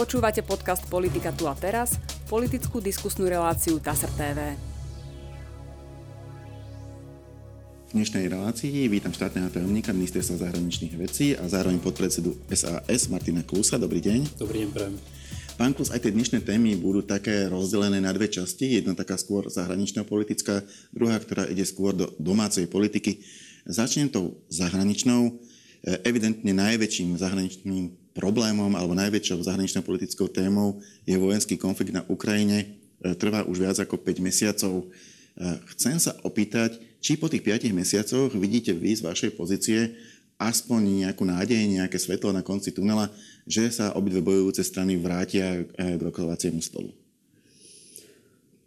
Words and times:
Počúvate 0.00 0.40
podcast 0.40 0.88
Politika 0.88 1.28
tu 1.28 1.44
a 1.44 1.52
teraz, 1.52 2.00
politickú 2.24 2.80
diskusnú 2.80 3.28
reláciu 3.28 3.76
TASR 3.76 4.08
TV. 4.16 4.56
V 7.84 7.90
dnešnej 7.92 8.32
relácii 8.32 8.88
vítam 8.88 9.12
štátneho 9.12 9.52
tajomníka 9.52 9.92
ministerstva 9.92 10.48
zahraničných 10.48 10.96
vecí 10.96 11.36
a 11.36 11.44
zároveň 11.44 11.84
podpredsedu 11.84 12.32
SAS 12.48 13.12
Martina 13.12 13.44
Klusa. 13.44 13.76
Dobrý 13.76 14.00
deň. 14.00 14.40
Dobrý 14.40 14.64
deň, 14.64 14.70
prajem. 14.72 14.96
Pán 15.60 15.76
Klus, 15.76 15.92
aj 15.92 16.00
tie 16.00 16.16
dnešné 16.16 16.48
témy 16.48 16.80
budú 16.80 17.04
také 17.04 17.52
rozdelené 17.52 18.00
na 18.00 18.16
dve 18.16 18.32
časti. 18.32 18.80
Jedna 18.80 18.96
taká 18.96 19.20
skôr 19.20 19.52
zahranično-politická, 19.52 20.64
druhá, 20.96 21.20
ktorá 21.20 21.44
ide 21.44 21.68
skôr 21.68 21.92
do 21.92 22.08
domácej 22.16 22.72
politiky. 22.72 23.20
Začnem 23.68 24.08
tou 24.08 24.40
zahraničnou. 24.48 25.36
Evidentne 26.08 26.56
najväčším 26.56 27.20
zahraničným 27.20 27.99
problémom 28.20 28.76
alebo 28.76 28.92
najväčšou 28.92 29.40
zahraničnou 29.40 29.80
politickou 29.80 30.28
témou 30.28 30.76
je 31.08 31.16
vojenský 31.16 31.56
konflikt 31.56 31.96
na 31.96 32.04
Ukrajine. 32.04 32.76
E, 33.00 33.16
trvá 33.16 33.48
už 33.48 33.64
viac 33.64 33.80
ako 33.80 33.96
5 33.96 34.20
mesiacov. 34.20 34.84
E, 34.84 34.86
chcem 35.72 35.96
sa 35.96 36.12
opýtať, 36.20 36.76
či 37.00 37.16
po 37.16 37.32
tých 37.32 37.40
5 37.40 37.72
mesiacoch 37.72 38.36
vidíte 38.36 38.76
vy 38.76 38.92
z 38.92 39.08
vašej 39.08 39.32
pozície 39.40 39.96
aspoň 40.36 41.08
nejakú 41.08 41.24
nádej, 41.24 41.64
nejaké 41.64 41.96
svetlo 41.96 42.36
na 42.36 42.44
konci 42.44 42.76
tunela, 42.76 43.08
že 43.48 43.72
sa 43.72 43.96
obidve 43.96 44.20
bojujúce 44.20 44.60
strany 44.60 45.00
vrátia 45.00 45.64
e, 45.64 45.96
k 45.96 46.00
rokovaciemu 46.04 46.60
stolu? 46.60 46.92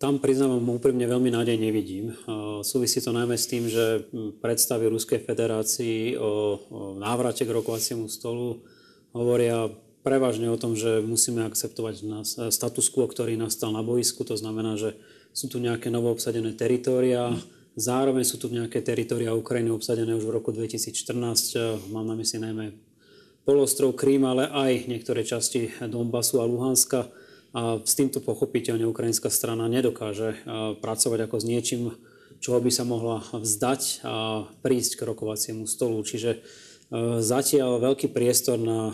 Tam 0.01 0.20
priznávam 0.20 0.59
úprimne 0.67 1.07
veľmi 1.07 1.31
nádej 1.31 1.55
nevidím. 1.55 2.12
Súvisí 2.59 2.99
to 2.99 3.15
najmä 3.15 3.40
s 3.40 3.48
tým, 3.48 3.71
že 3.71 4.04
predstavy 4.43 4.91
Ruskej 4.91 5.23
federácii 5.23 6.20
o 6.20 6.59
návrate 6.99 7.48
k 7.48 7.55
rokovaciemu 7.55 8.12
stolu 8.12 8.59
hovoria 9.13 9.70
prevažne 10.03 10.52
o 10.52 10.59
tom, 10.59 10.76
že 10.76 10.99
musíme 10.99 11.48
akceptovať 11.48 12.04
status 12.52 12.91
quo, 12.91 13.08
ktorý 13.08 13.40
nastal 13.40 13.71
na 13.71 13.79
boisku. 13.79 14.27
To 14.27 14.35
znamená, 14.35 14.76
že 14.76 14.99
sú 15.32 15.48
tu 15.48 15.63
nejaké 15.63 15.87
novo 15.87 16.12
obsadené 16.12 16.51
teritória, 16.54 17.32
zároveň 17.79 18.27
sú 18.27 18.37
tu 18.37 18.52
nejaké 18.52 18.84
teritória 18.84 19.34
Ukrajiny 19.34 19.71
obsadené 19.71 20.13
už 20.13 20.27
v 20.27 20.35
roku 20.35 20.52
2014. 20.52 21.93
Mám 21.93 22.05
na 22.05 22.20
mysli 22.20 22.43
najmä 22.43 22.76
polostrov 23.48 23.96
Krím, 23.96 24.27
ale 24.27 24.46
aj 24.52 24.91
niektoré 24.91 25.24
časti 25.24 25.71
Donbasu 25.87 26.43
a 26.43 26.46
Luhanska. 26.46 27.09
A 27.54 27.77
s 27.85 27.93
týmto 27.93 28.18
pochopiteľne 28.18 28.90
ukrajinská 28.90 29.30
strana 29.30 29.70
nedokáže 29.70 30.41
pracovať 30.82 31.20
ako 31.30 31.37
s 31.37 31.46
niečím, 31.46 31.82
čoho 32.41 32.57
by 32.59 32.71
sa 32.74 32.84
mohla 32.84 33.21
vzdať 33.30 34.02
a 34.04 34.46
prísť 34.65 34.99
k 34.99 35.05
rokovaciemu 35.05 35.70
stolu. 35.70 36.02
Čiže 36.02 36.41
zatiaľ 37.26 37.82
veľký 37.82 38.13
priestor 38.13 38.62
na 38.62 38.94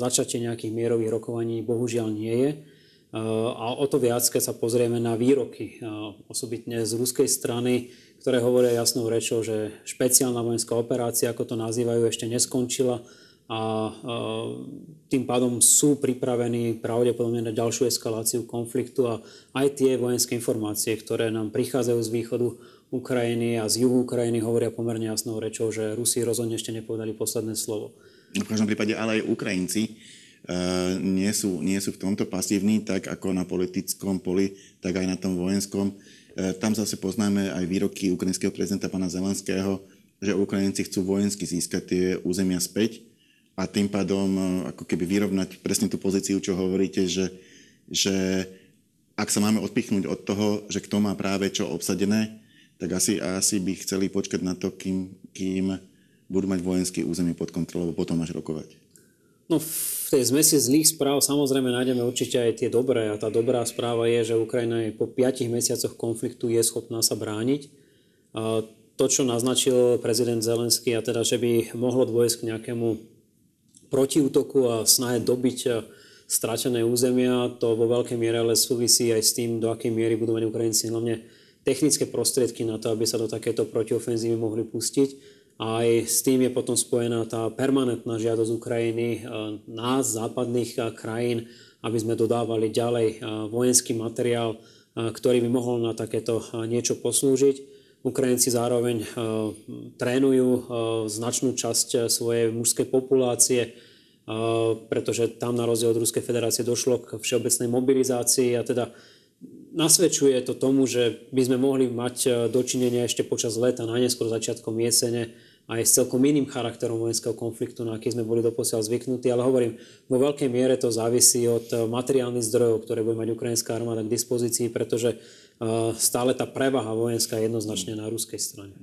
začatie 0.00 0.40
nejakých 0.40 0.72
mierových 0.72 1.12
rokovaní 1.12 1.60
bohužiaľ 1.60 2.08
nie 2.08 2.32
je. 2.32 2.50
E, 2.50 2.58
a 3.52 3.66
o 3.76 3.84
to 3.84 4.00
viac, 4.00 4.24
keď 4.24 4.42
sa 4.48 4.54
pozrieme 4.56 4.96
na 4.96 5.12
výroky, 5.12 5.76
osobitne 6.24 6.88
z 6.88 6.92
ruskej 6.96 7.28
strany, 7.28 7.92
ktoré 8.24 8.40
hovoria 8.40 8.72
jasnou 8.72 9.12
rečou, 9.12 9.44
že 9.44 9.76
špeciálna 9.84 10.40
vojenská 10.40 10.72
operácia, 10.72 11.28
ako 11.28 11.52
to 11.52 11.56
nazývajú, 11.60 12.08
ešte 12.08 12.24
neskončila 12.24 13.04
a 13.44 13.92
tým 15.12 15.28
pádom 15.28 15.60
sú 15.60 16.00
pripravení 16.00 16.80
pravdepodobne 16.80 17.44
na 17.44 17.52
ďalšiu 17.52 17.92
eskaláciu 17.92 18.48
konfliktu 18.48 19.04
a 19.04 19.14
aj 19.52 19.84
tie 19.84 20.00
vojenské 20.00 20.40
informácie, 20.40 20.96
ktoré 20.96 21.28
nám 21.28 21.52
prichádzajú 21.52 22.00
z 22.00 22.08
východu, 22.08 22.48
Ukrajiny 22.94 23.58
a 23.58 23.66
z 23.66 23.82
juhu 23.82 24.06
Ukrajiny 24.06 24.38
hovoria 24.38 24.70
pomerne 24.70 25.10
jasnou 25.10 25.42
rečou, 25.42 25.74
že 25.74 25.98
Rusi 25.98 26.22
rozhodne 26.22 26.54
ešte 26.54 26.70
nepovedali 26.70 27.10
posledné 27.18 27.58
slovo. 27.58 27.90
V 28.38 28.46
každom 28.46 28.70
prípade 28.70 28.94
ale 28.94 29.18
aj 29.18 29.26
Ukrajinci 29.26 29.98
uh, 30.46 30.94
nie, 31.02 31.30
sú, 31.34 31.58
nie 31.58 31.78
sú 31.82 31.90
v 31.90 32.02
tomto 32.06 32.30
pasívni, 32.30 32.86
tak 32.86 33.10
ako 33.10 33.34
na 33.34 33.42
politickom 33.42 34.22
poli, 34.22 34.54
tak 34.78 34.94
aj 34.94 35.06
na 35.10 35.18
tom 35.18 35.34
vojenskom. 35.34 35.90
Uh, 35.90 36.54
tam 36.62 36.70
zase 36.78 36.94
poznáme 36.94 37.50
aj 37.50 37.64
výroky 37.66 38.14
ukrajinského 38.14 38.54
prezidenta 38.54 38.86
pana 38.86 39.10
Zelenského, 39.10 39.82
že 40.22 40.30
Ukrajinci 40.30 40.86
chcú 40.86 41.02
vojensky 41.02 41.50
získať 41.50 41.82
tie 41.82 42.04
územia 42.22 42.62
späť 42.62 43.02
a 43.58 43.66
tým 43.66 43.90
pádom 43.90 44.28
uh, 44.38 44.46
ako 44.70 44.86
keby 44.86 45.02
vyrovnať 45.18 45.58
presne 45.66 45.90
tú 45.90 45.98
pozíciu, 45.98 46.38
čo 46.38 46.54
hovoríte, 46.54 47.10
že, 47.10 47.34
že 47.90 48.46
ak 49.18 49.30
sa 49.30 49.42
máme 49.42 49.62
odpichnúť 49.62 50.06
od 50.06 50.20
toho, 50.26 50.46
že 50.70 50.78
kto 50.78 51.02
má 51.02 51.14
práve 51.18 51.50
čo 51.50 51.70
obsadené, 51.70 52.43
tak 52.84 53.00
asi, 53.00 53.16
asi 53.16 53.64
by 53.64 53.72
chceli 53.80 54.12
počkať 54.12 54.44
na 54.44 54.52
to, 54.52 54.68
kým, 54.68 55.08
kým 55.32 55.72
budú 56.28 56.44
mať 56.52 56.60
vojenské 56.60 57.00
územie 57.00 57.32
pod 57.32 57.48
kontrolou, 57.48 57.96
potom 57.96 58.20
až 58.20 58.36
rokovať. 58.36 58.76
No 59.48 59.56
v 59.56 60.08
tej 60.12 60.28
zmesi 60.28 60.60
zlých 60.60 60.92
správ 60.92 61.24
samozrejme 61.24 61.72
nájdeme 61.72 62.04
určite 62.04 62.36
aj 62.36 62.60
tie 62.60 62.68
dobré 62.68 63.08
a 63.08 63.16
tá 63.16 63.32
dobrá 63.32 63.64
správa 63.64 64.04
je, 64.04 64.32
že 64.32 64.36
Ukrajina 64.36 64.84
je 64.84 64.92
po 64.92 65.08
5 65.08 65.48
mesiacoch 65.48 65.96
konfliktu 65.96 66.52
je 66.52 66.60
schopná 66.60 67.00
sa 67.00 67.16
brániť. 67.16 67.72
A 68.36 68.60
to, 69.00 69.04
čo 69.08 69.24
naznačil 69.24 69.96
prezident 70.04 70.44
Zelenský, 70.44 70.92
a 70.92 71.00
teda, 71.00 71.24
že 71.24 71.40
by 71.40 71.72
mohlo 71.72 72.04
dôjsť 72.04 72.36
k 72.40 72.46
nejakému 72.52 73.00
protiútoku 73.88 74.60
a 74.68 74.76
snahe 74.84 75.24
dobiť 75.24 75.88
stratené 76.28 76.84
územia, 76.84 77.48
to 77.56 77.72
vo 77.72 77.88
veľkej 77.88 78.20
miere 78.20 78.44
ale 78.44 78.60
súvisí 78.60 79.08
aj 79.08 79.22
s 79.24 79.32
tým, 79.32 79.56
do 79.56 79.72
akej 79.72 79.88
miery 79.88 80.20
budú 80.20 80.36
mať 80.36 80.44
Ukrajinci 80.52 80.92
hlavne 80.92 81.24
technické 81.64 82.04
prostriedky 82.04 82.62
na 82.68 82.76
to, 82.76 82.92
aby 82.92 83.08
sa 83.08 83.16
do 83.16 83.26
takéto 83.26 83.64
protiofenzívy 83.64 84.36
mohli 84.36 84.62
pustiť. 84.62 85.42
Aj 85.56 85.86
s 85.86 86.20
tým 86.26 86.44
je 86.44 86.50
potom 86.50 86.74
spojená 86.74 87.24
tá 87.30 87.46
permanentná 87.48 88.18
žiadosť 88.18 88.50
Ukrajiny, 88.58 89.08
e, 89.08 89.20
nás, 89.70 90.10
západných 90.18 90.70
e, 90.74 90.80
krajín, 90.92 91.38
aby 91.80 91.94
sme 91.94 92.18
dodávali 92.18 92.74
ďalej 92.74 93.06
e, 93.08 93.16
vojenský 93.48 93.94
materiál, 93.94 94.58
ktorý 94.94 95.42
by 95.42 95.50
mohol 95.50 95.82
na 95.82 95.90
takéto 95.90 96.38
niečo 96.70 96.94
poslúžiť. 97.02 97.82
Ukrajinci 98.06 98.54
zároveň 98.54 99.02
trénujú 99.98 100.70
značnú 101.10 101.50
časť 101.58 102.06
svojej 102.06 102.54
mužskej 102.54 102.86
populácie, 102.94 103.74
pretože 104.86 105.34
tam 105.34 105.58
na 105.58 105.66
rozdiel 105.66 105.90
od 105.90 105.98
Ruskej 105.98 106.22
federácie 106.22 106.62
došlo 106.62 107.02
k 107.02 107.18
všeobecnej 107.18 107.66
mobilizácii 107.66 108.54
a 108.54 108.62
teda 108.62 108.94
nasvedčuje 109.74 110.38
to 110.46 110.54
tomu, 110.54 110.86
že 110.86 111.26
by 111.34 111.42
sme 111.50 111.58
mohli 111.58 111.90
mať 111.90 112.16
e, 112.24 112.28
dočinenia 112.48 113.04
ešte 113.04 113.26
počas 113.26 113.58
leta, 113.58 113.84
najneskôr 113.84 114.30
začiatkom 114.30 114.78
jesene, 114.78 115.34
aj 115.66 115.80
s 115.80 115.96
celkom 115.96 116.20
iným 116.22 116.46
charakterom 116.46 117.00
vojenského 117.00 117.34
konfliktu, 117.34 117.82
na 117.82 117.96
aký 117.96 118.12
sme 118.12 118.22
boli 118.22 118.44
doposiaľ 118.44 118.84
zvyknutí, 118.84 119.32
ale 119.32 119.42
hovorím, 119.42 119.72
vo 120.12 120.20
veľkej 120.20 120.48
miere 120.52 120.76
to 120.78 120.94
závisí 120.94 121.44
od 121.50 121.66
e, 121.74 121.84
materiálnych 121.90 122.46
zdrojov, 122.46 122.86
ktoré 122.86 123.02
bude 123.02 123.18
mať 123.18 123.34
ukrajinská 123.34 123.74
armáda 123.74 124.06
k 124.06 124.14
dispozícii, 124.14 124.70
pretože 124.70 125.12
e, 125.12 125.16
stále 125.98 126.32
tá 126.38 126.46
prevaha 126.46 126.94
vojenská 126.94 127.42
je 127.42 127.50
jednoznačne 127.50 127.98
na 127.98 128.06
ruskej 128.06 128.38
strane. 128.38 128.78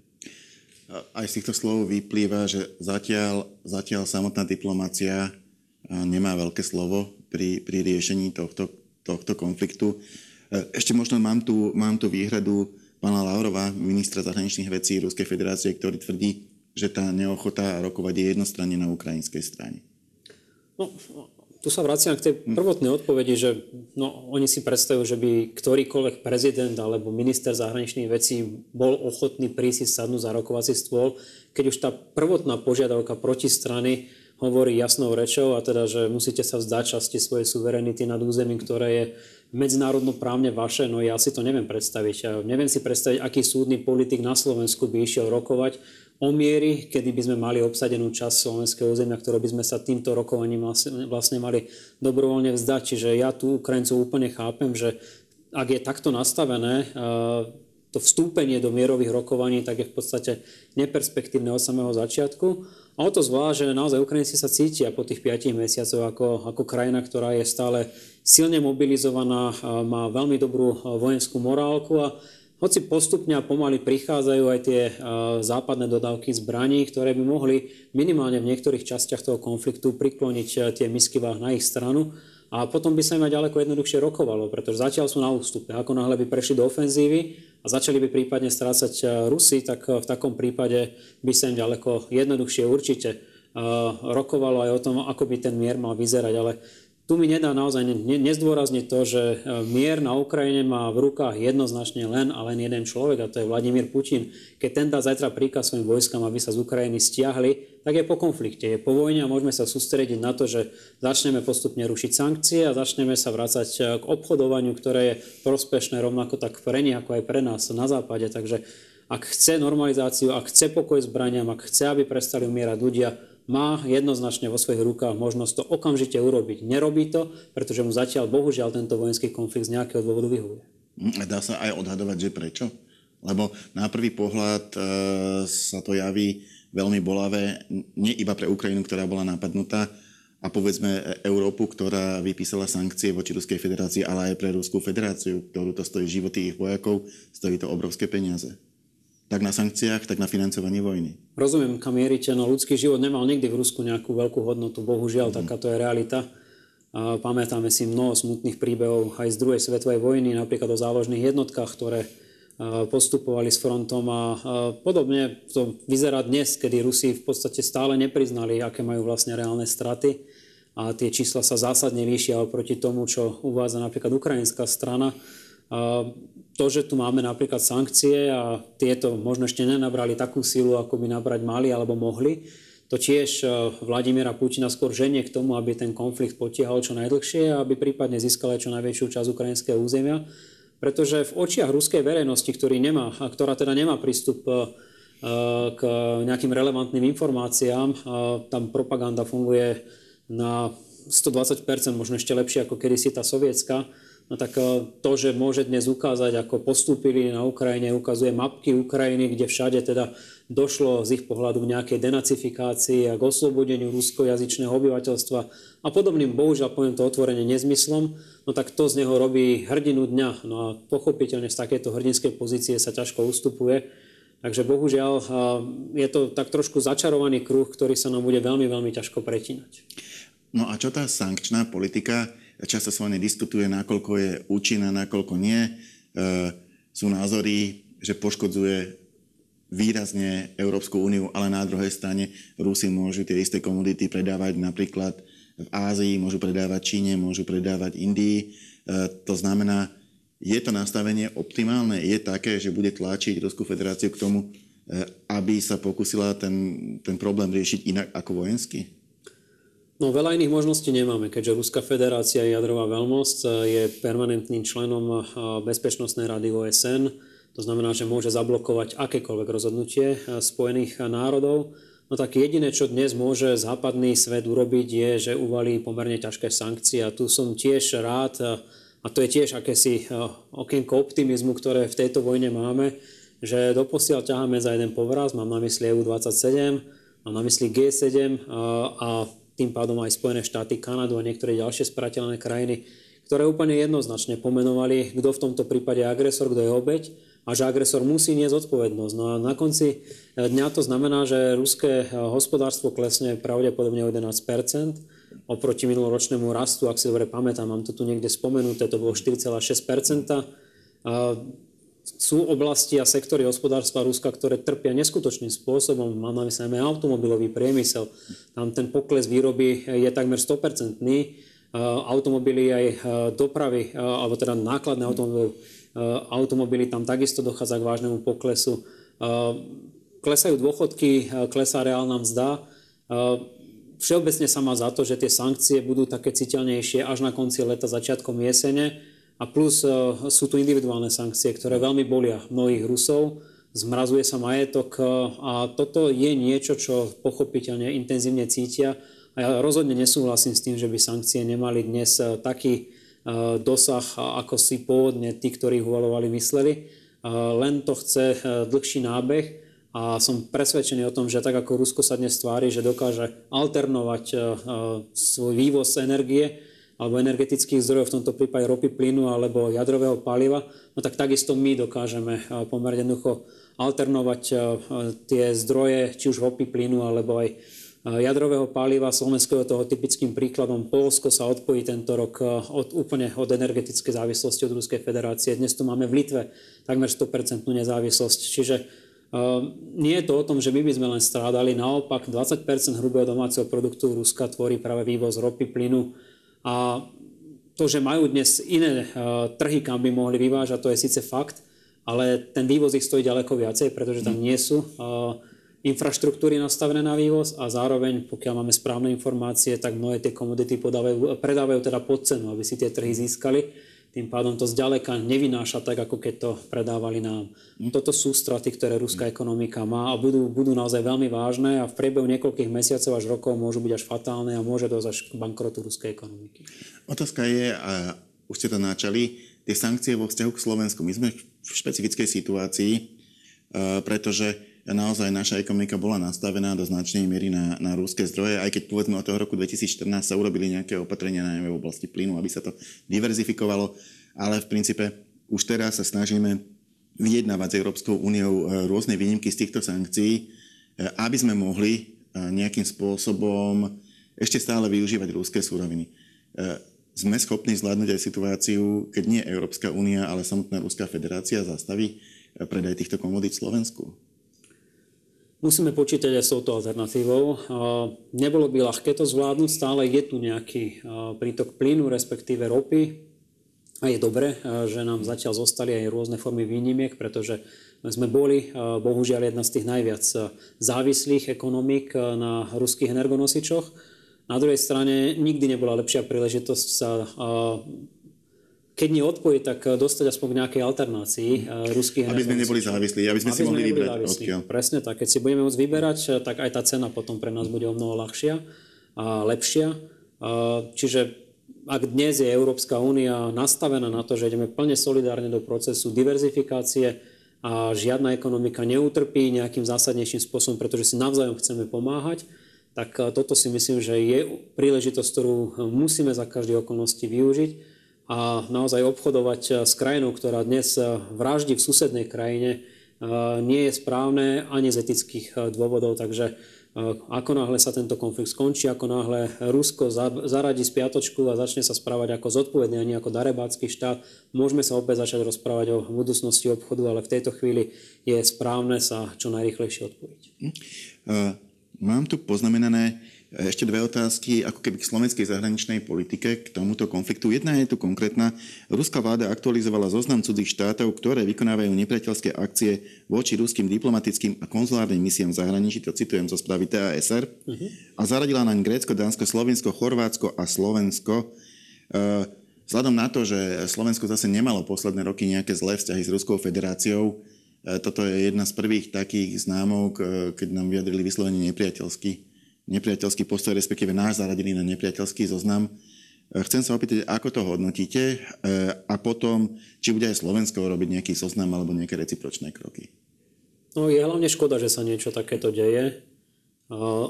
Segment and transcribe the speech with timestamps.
[1.16, 5.31] Aj z týchto slov vyplýva, že zatiaľ, zatiaľ samotná diplomácia
[5.88, 8.68] nemá veľké slovo pri, pri riešení tohto,
[9.08, 9.96] tohto konfliktu.
[10.52, 12.68] E, ešte možno mám tu, mám tu výhradu
[13.00, 18.78] pána Laurova, ministra zahraničných vecí Ruskej federácie, ktorý tvrdí, že tá neochota rokovať je jednostranne
[18.78, 19.80] na ukrajinskej strane.
[20.76, 20.92] No,
[21.62, 23.50] tu sa vraciam k tej prvotnej odpovedi, že
[23.94, 29.86] no, oni si predstavujú, že by ktorýkoľvek prezident alebo minister zahraničných vecí bol ochotný prísť
[29.86, 31.22] sadnúť za rokovací stôl,
[31.54, 34.10] keď už tá prvotná požiadavka proti strany
[34.41, 38.90] hovorí jasnou rečou a teda, že musíte sa vzdať časti svojej suverenity nad územím, ktoré
[38.90, 39.05] je
[39.53, 42.16] medzinárodno právne vaše, no ja si to neviem predstaviť.
[42.26, 45.78] Ja neviem si predstaviť, aký súdny politik na Slovensku by išiel rokovať
[46.22, 50.14] o miery, kedy by sme mali obsadenú časť slovenského územia, ktoré by sme sa týmto
[50.17, 51.70] rokovaním vlastne, vlastne mali
[52.02, 52.82] dobrovoľne vzdať.
[52.82, 54.97] Čiže ja tu Ukrajincov úplne chápem, že
[55.52, 56.87] ak je takto nastavené
[57.91, 60.32] to vstúpenie do mierových rokovaní, tak je v podstate
[60.79, 62.47] neperspektívne od samého začiatku.
[62.96, 66.64] A o to zvlášť, že naozaj Ukrajinci sa cítia po tých 5 mesiacoch ako, ako
[66.64, 67.91] krajina, ktorá je stále
[68.23, 69.52] silne mobilizovaná,
[69.84, 72.16] má veľmi dobrú vojenskú morálku a
[72.61, 74.82] hoci postupne a pomaly prichádzajú aj tie
[75.41, 81.17] západné dodávky zbraní, ktoré by mohli minimálne v niektorých častiach toho konfliktu prikloniť tie misky
[81.17, 82.14] váh na ich stranu,
[82.52, 85.72] a potom by sa im aj ďaleko jednoduchšie rokovalo, pretože zatiaľ sú na ústupe.
[85.72, 90.03] Ako náhle by prešli do ofenzívy a začali by prípadne strácať e, Rusy, tak e,
[90.03, 90.92] v takom prípade
[91.24, 93.18] by sa im ďaleko jednoduchšie určite e,
[94.03, 96.34] rokovalo aj o tom, ako by ten mier mal vyzerať.
[96.36, 96.59] Ale
[97.11, 99.35] tu mi nedá naozaj nezdôrazniť to, že e,
[99.67, 103.52] mier na Ukrajine má v rukách jednoznačne len a len jeden človek a to je
[103.52, 104.31] Vladimír Putin.
[104.63, 108.16] Keď ten dá zajtra príkaz svojim vojskám, aby sa z Ukrajiny stiahli, tak je po
[108.16, 110.72] konflikte, je po vojne a môžeme sa sústrediť na to, že
[111.03, 116.40] začneme postupne rušiť sankcie a začneme sa vrácať e, k obchodovaniu, ktoré je prospešné rovnako
[116.40, 118.31] tak pre nich, ako aj pre nás na západe.
[118.31, 118.63] Takže
[119.11, 123.19] ak chce normalizáciu, ak chce pokoj zbraniam, ak chce, aby prestali umierať ľudia,
[123.49, 126.61] má jednoznačne vo svojich rukách možnosť to okamžite urobiť.
[126.66, 130.61] Nerobí to, pretože mu zatiaľ bohužiaľ tento vojenský konflikt z nejakého dôvodu vyhovuje.
[130.99, 132.66] Mm, dá sa aj odhadovať, že prečo?
[133.22, 134.79] Lebo na prvý pohľad e,
[135.46, 137.61] sa to javí veľmi bolavé,
[137.97, 139.90] nie iba pre Ukrajinu, ktorá bola napadnutá,
[140.41, 145.70] a povedzme Európu, ktorá vypísala sankcie voči Ruskej federácii, ale aj pre Ruskú federáciu, ktorú
[145.78, 148.58] to stojí životy ich vojakov, stojí to obrovské peniaze
[149.32, 151.16] tak na sankciách, tak na financovaní vojny.
[151.40, 155.36] Rozumiem, kam mierite, no ľudský život nemal nikdy v Rusku nejakú veľkú hodnotu, bohužiaľ, mm.
[155.40, 156.28] takáto je realita.
[156.92, 161.72] A pamätáme si mnoho smutných príbehov aj z druhej svetovej vojny, napríklad o záložných jednotkách,
[161.72, 162.04] ktoré
[162.92, 164.22] postupovali s frontom a
[164.86, 170.28] podobne to vyzerá dnes, kedy Rusi v podstate stále nepriznali, aké majú vlastne reálne straty
[170.78, 175.16] a tie čísla sa zásadne líšia oproti tomu, čo uvádza napríklad ukrajinská strana
[176.61, 181.09] to, že tu máme napríklad sankcie a tieto možno ešte nenabrali takú silu, ako by
[181.09, 182.46] nabrať mali alebo mohli,
[182.85, 183.46] to tiež e,
[183.81, 188.22] Vladimíra Putina skôr ženie k tomu, aby ten konflikt potiahol čo najdlhšie a aby prípadne
[188.22, 190.22] získal čo najväčšiu časť ukrajinského územia.
[190.78, 194.69] Pretože v očiach ruskej verejnosti, ktorý nemá, a ktorá teda nemá prístup e,
[195.78, 195.81] k
[196.25, 197.93] nejakým relevantným informáciám,
[198.49, 199.85] tam propaganda funguje
[200.25, 200.73] na
[201.05, 201.61] 120%,
[201.93, 203.85] možno ešte lepšie ako kedysi tá sovietská,
[204.32, 209.36] No tak e, to, že môže dnes ukázať, ako postúpili na Ukrajine, ukazuje mapky Ukrajiny,
[209.36, 210.16] kde všade teda
[210.48, 215.40] došlo z ich pohľadu k nejakej denacifikácii a k oslobodeniu ruskojazyčného obyvateľstva
[215.84, 218.16] a podobným, bohužiaľ poviem to otvorene, nezmyslom,
[218.48, 220.48] no tak to z neho robí hrdinu dňa.
[220.48, 223.92] No a pochopiteľne z takéto hrdinskej pozície sa ťažko ustupuje.
[224.40, 225.26] Takže bohužiaľ e,
[226.00, 229.84] je to tak trošku začarovaný kruh, ktorý sa nám bude veľmi, veľmi ťažko pretínať.
[230.56, 232.32] No a čo tá sankčná politika?
[232.67, 235.61] Často sa o nej diskutuje, nakoľko je účinná, nakoľko nie.
[235.66, 235.69] E,
[236.91, 239.02] sú názory, že poškodzuje
[239.72, 242.29] výrazne Európsku úniu, ale na druhej strane
[242.59, 245.16] Rusi môžu tie isté komodity predávať napríklad
[245.55, 248.37] v Ázii, môžu predávať Číne, môžu predávať Indii.
[248.41, 248.46] E,
[249.23, 249.90] to znamená,
[250.41, 252.02] je to nastavenie optimálne?
[252.02, 256.53] Je také, že bude tlačiť Ruskú federáciu k tomu, e, aby sa pokusila ten,
[257.05, 259.00] ten problém riešiť inak ako vojensky?
[260.01, 265.22] No veľa iných možností nemáme, keďže Ruská federácia jadrová veľmosť je permanentným členom
[265.62, 267.13] Bezpečnostnej rady OSN.
[267.53, 271.77] To znamená, že môže zablokovať akékoľvek rozhodnutie Spojených národov.
[272.10, 277.06] No tak jediné, čo dnes môže západný svet urobiť, je, že uvalí pomerne ťažké sankcie.
[277.06, 278.42] A tu som tiež rád,
[279.06, 280.10] a to je tiež akési
[280.50, 282.98] okienko optimizmu, ktoré v tejto vojne máme,
[283.38, 286.82] že doposiaľ ťaháme za jeden povraz, mám na mysli EU27,
[287.22, 288.50] mám na mysli G7
[288.98, 289.30] a
[289.62, 292.89] tým pádom aj Spojené štáty, Kanadu a niektoré ďalšie sprateľné krajiny,
[293.30, 297.03] ktoré úplne jednoznačne pomenovali, kto v tomto prípade je agresor, kto je obeď
[297.48, 299.13] a že agresor musí niesť zodpovednosť.
[299.18, 304.30] No a na konci dňa to znamená, že ruské hospodárstvo klesne pravdepodobne o 11
[305.48, 309.58] oproti minuloročnému rastu, ak si dobre pamätám, mám to tu niekde spomenuté, to bolo 4,6
[312.18, 316.12] sú oblasti a sektory hospodárstva Ruska, ktoré trpia neskutočným spôsobom.
[316.15, 318.10] Mám na mysle automobilový priemysel.
[318.58, 321.00] Tam ten pokles výroby je takmer 100%.
[322.08, 322.86] Automobily aj
[323.39, 325.56] dopravy, alebo teda nákladné automobily,
[326.27, 328.84] automobily, tam takisto dochádza k vážnemu poklesu.
[330.20, 332.68] Klesajú dôchodky, klesá reálna mzda.
[334.03, 337.88] Všeobecne sa má za to, že tie sankcie budú také citeľnejšie až na konci leta,
[337.88, 339.00] začiatkom jesene
[339.42, 339.90] a plus e,
[340.30, 343.42] sú tu individuálne sankcie, ktoré veľmi bolia mnohých Rusov.
[343.74, 345.04] Zmrazuje sa majetok e,
[345.42, 349.02] a toto je niečo, čo pochopiteľne intenzívne cítia.
[349.34, 352.94] A ja rozhodne nesúhlasím s tým, že by sankcie nemali dnes e, taký
[353.62, 356.90] dosah, ako si pôvodne tí, ktorí uvalovali, mysleli.
[357.22, 359.62] Len to chce dlhší nábeh
[359.94, 364.26] a som presvedčený o tom, že tak ako Rusko sa dnes tvári, že dokáže alternovať
[365.14, 366.66] svoj vývoz energie,
[367.01, 370.62] alebo energetických zdrojov, v tomto prípade ropy, plynu alebo jadrového paliva,
[370.93, 373.50] no tak takisto my dokážeme pomerne jednoducho
[373.81, 374.41] alternovať
[375.25, 377.58] tie zdroje, či už ropy, plynu alebo aj
[378.01, 379.13] jadrového paliva.
[379.13, 380.89] Slovensko je toho typickým príkladom.
[380.89, 385.58] Polsko sa odpojí tento rok od, úplne od energetickej závislosti od Ruskej federácie.
[385.58, 386.50] Dnes tu máme v Litve
[386.86, 388.39] takmer 100% nezávislosť.
[388.41, 388.75] Čiže
[389.96, 391.77] nie je to o tom, že my by sme len strádali.
[391.77, 392.65] Naopak 20%
[392.98, 396.12] hrubého domáceho produktu Ruska tvorí práve vývoz ropy, plynu
[396.62, 397.06] a
[397.75, 399.10] to, že majú dnes iné
[399.58, 401.65] trhy, kam by mohli vyvážať, to je síce fakt,
[402.06, 404.86] ale ten vývoz ich stojí ďaleko viacej, pretože tam nie sú
[405.82, 411.41] infraštruktúry nastavené na vývoz a zároveň, pokiaľ máme správne informácie, tak mnohé tie komodity podávajú,
[411.41, 413.74] predávajú teda pod cenu, aby si tie trhy získali.
[414.12, 417.48] Tým pádom to zďaleka nevynáša tak, ako keď to predávali nám.
[417.96, 421.96] Toto sú straty, ktoré ruská ekonomika má a budú, budú naozaj veľmi vážne a v
[421.96, 425.80] priebehu niekoľkých mesiacov až rokov môžu byť až fatálne a môže dosť až k bankrotu
[425.80, 426.68] ruskej ekonomiky.
[427.08, 428.20] Otázka je, a
[428.51, 431.08] už ste to načali, tie sankcie vo vzťahu k Slovensku.
[431.08, 432.94] My sme v špecifickej situácii,
[434.03, 438.84] pretože naozaj naša ekonomika bola nastavená do značnej miery na, na rúske zdroje, aj keď
[438.90, 442.66] povedzme od toho roku 2014 sa urobili nejaké opatrenia najmä v oblasti plynu, aby sa
[442.66, 442.74] to
[443.06, 443.94] diverzifikovalo,
[444.34, 445.06] ale v princípe
[445.52, 446.58] už teraz sa snažíme
[447.20, 450.42] vyjednávať s Európskou úniou e, rôzne výnimky z týchto sankcií, e,
[451.20, 452.02] aby sme mohli e,
[452.40, 453.92] nejakým spôsobom
[454.40, 456.10] ešte stále využívať rúske súroviny.
[457.14, 462.18] Sme schopní zvládnuť aj situáciu, keď nie Európska únia, ale samotná Ruská federácia zastaví
[462.58, 464.18] predaj týchto komodít Slovensku?
[465.62, 467.62] Musíme počítať aj s touto alternatívou.
[468.34, 471.06] Nebolo by ľahké to zvládnuť, stále je tu nejaký
[471.38, 473.30] prítok plynu, respektíve ropy.
[474.01, 474.58] A je dobré,
[474.89, 477.62] že nám zatiaľ zostali aj rôzne formy výnimiek, pretože
[478.01, 480.24] sme boli bohužiaľ jedna z tých najviac
[480.82, 483.86] závislých ekonomík na ruských energonosičoch.
[484.50, 487.30] Na druhej strane nikdy nebola lepšia príležitosť sa
[489.01, 492.81] keď nie odpojiť, tak eh, dostať aspoň k nejakej alternácii uh, ruských Aby sme neboli
[492.86, 494.60] závislí, aby sme aby si mohli vybrať odkiaľ.
[494.70, 495.25] Presne tak.
[495.25, 497.98] Keď si budeme môcť vyberať, eh, tak aj tá cena potom pre nás bude o
[497.98, 498.62] mnoho ľahšia
[499.17, 499.91] a lepšia.
[500.96, 501.36] Čiže
[501.84, 507.20] ak dnes je Európska únia nastavená na to, že ideme plne solidárne do procesu diverzifikácie
[507.60, 512.48] a žiadna ekonomika neutrpí nejakým zásadnejším spôsobom, pretože si navzájom chceme pomáhať,
[512.96, 514.39] tak toto si myslím, že je
[514.79, 515.55] príležitosť, ktorú
[515.91, 517.91] musíme za každé okolnosti využiť
[518.32, 523.28] a naozaj obchodovať eh, s krajinou, ktorá dnes eh, vraždí v susednej krajine, eh,
[523.60, 526.16] nie je správne ani z etických dôvodov.
[526.16, 526.56] Takže
[527.32, 530.12] ako náhle sa tento konflikt skončí, ako náhle Rusko
[530.44, 534.20] zaradí spiatočku a začne sa správať ako zodpovedný, ani ako darebácky štát,
[534.52, 537.96] môžeme sa opäť začať rozprávať o budúcnosti obchodu, ale v tejto chvíli
[538.28, 540.42] je správne sa čo najrychlejšie odpojiť.
[540.60, 540.74] Hm.
[542.04, 547.51] Mám tu poznamenané ešte dve otázky, ako keby k slovenskej zahraničnej politike, k tomuto konfliktu.
[547.51, 548.55] Jedna je tu konkrétna.
[548.88, 555.20] Ruská vláda aktualizovala zoznam cudzích štátov, ktoré vykonávajú nepriateľské akcie voči ruským diplomatickým a konzulárnym
[555.20, 557.89] misiám v zahraničí, to citujem zo správy TASR, uh-huh.
[558.15, 561.51] a zaradila naň Grécko, Dánsko, Slovensko, Chorvátsko a Slovensko.
[562.08, 562.48] E,
[562.88, 567.43] vzhľadom na to, že Slovensko zase nemalo posledné roky nejaké zlé vzťahy s Ruskou federáciou,
[567.84, 570.24] e, toto je jedna z prvých takých známok, e,
[570.55, 572.50] keď nám vyjadrili vyslovene nepriateľsky
[572.90, 575.92] nepriateľský postoj, respektíve náš zaradený na nepriateľský zoznam.
[576.52, 578.38] E, chcem sa opýtať, ako to hodnotíte e,
[578.96, 583.14] a potom, či bude aj Slovensko robiť nejaký zoznam alebo nejaké recipročné kroky.
[583.96, 586.24] No je hlavne škoda, že sa niečo takéto deje.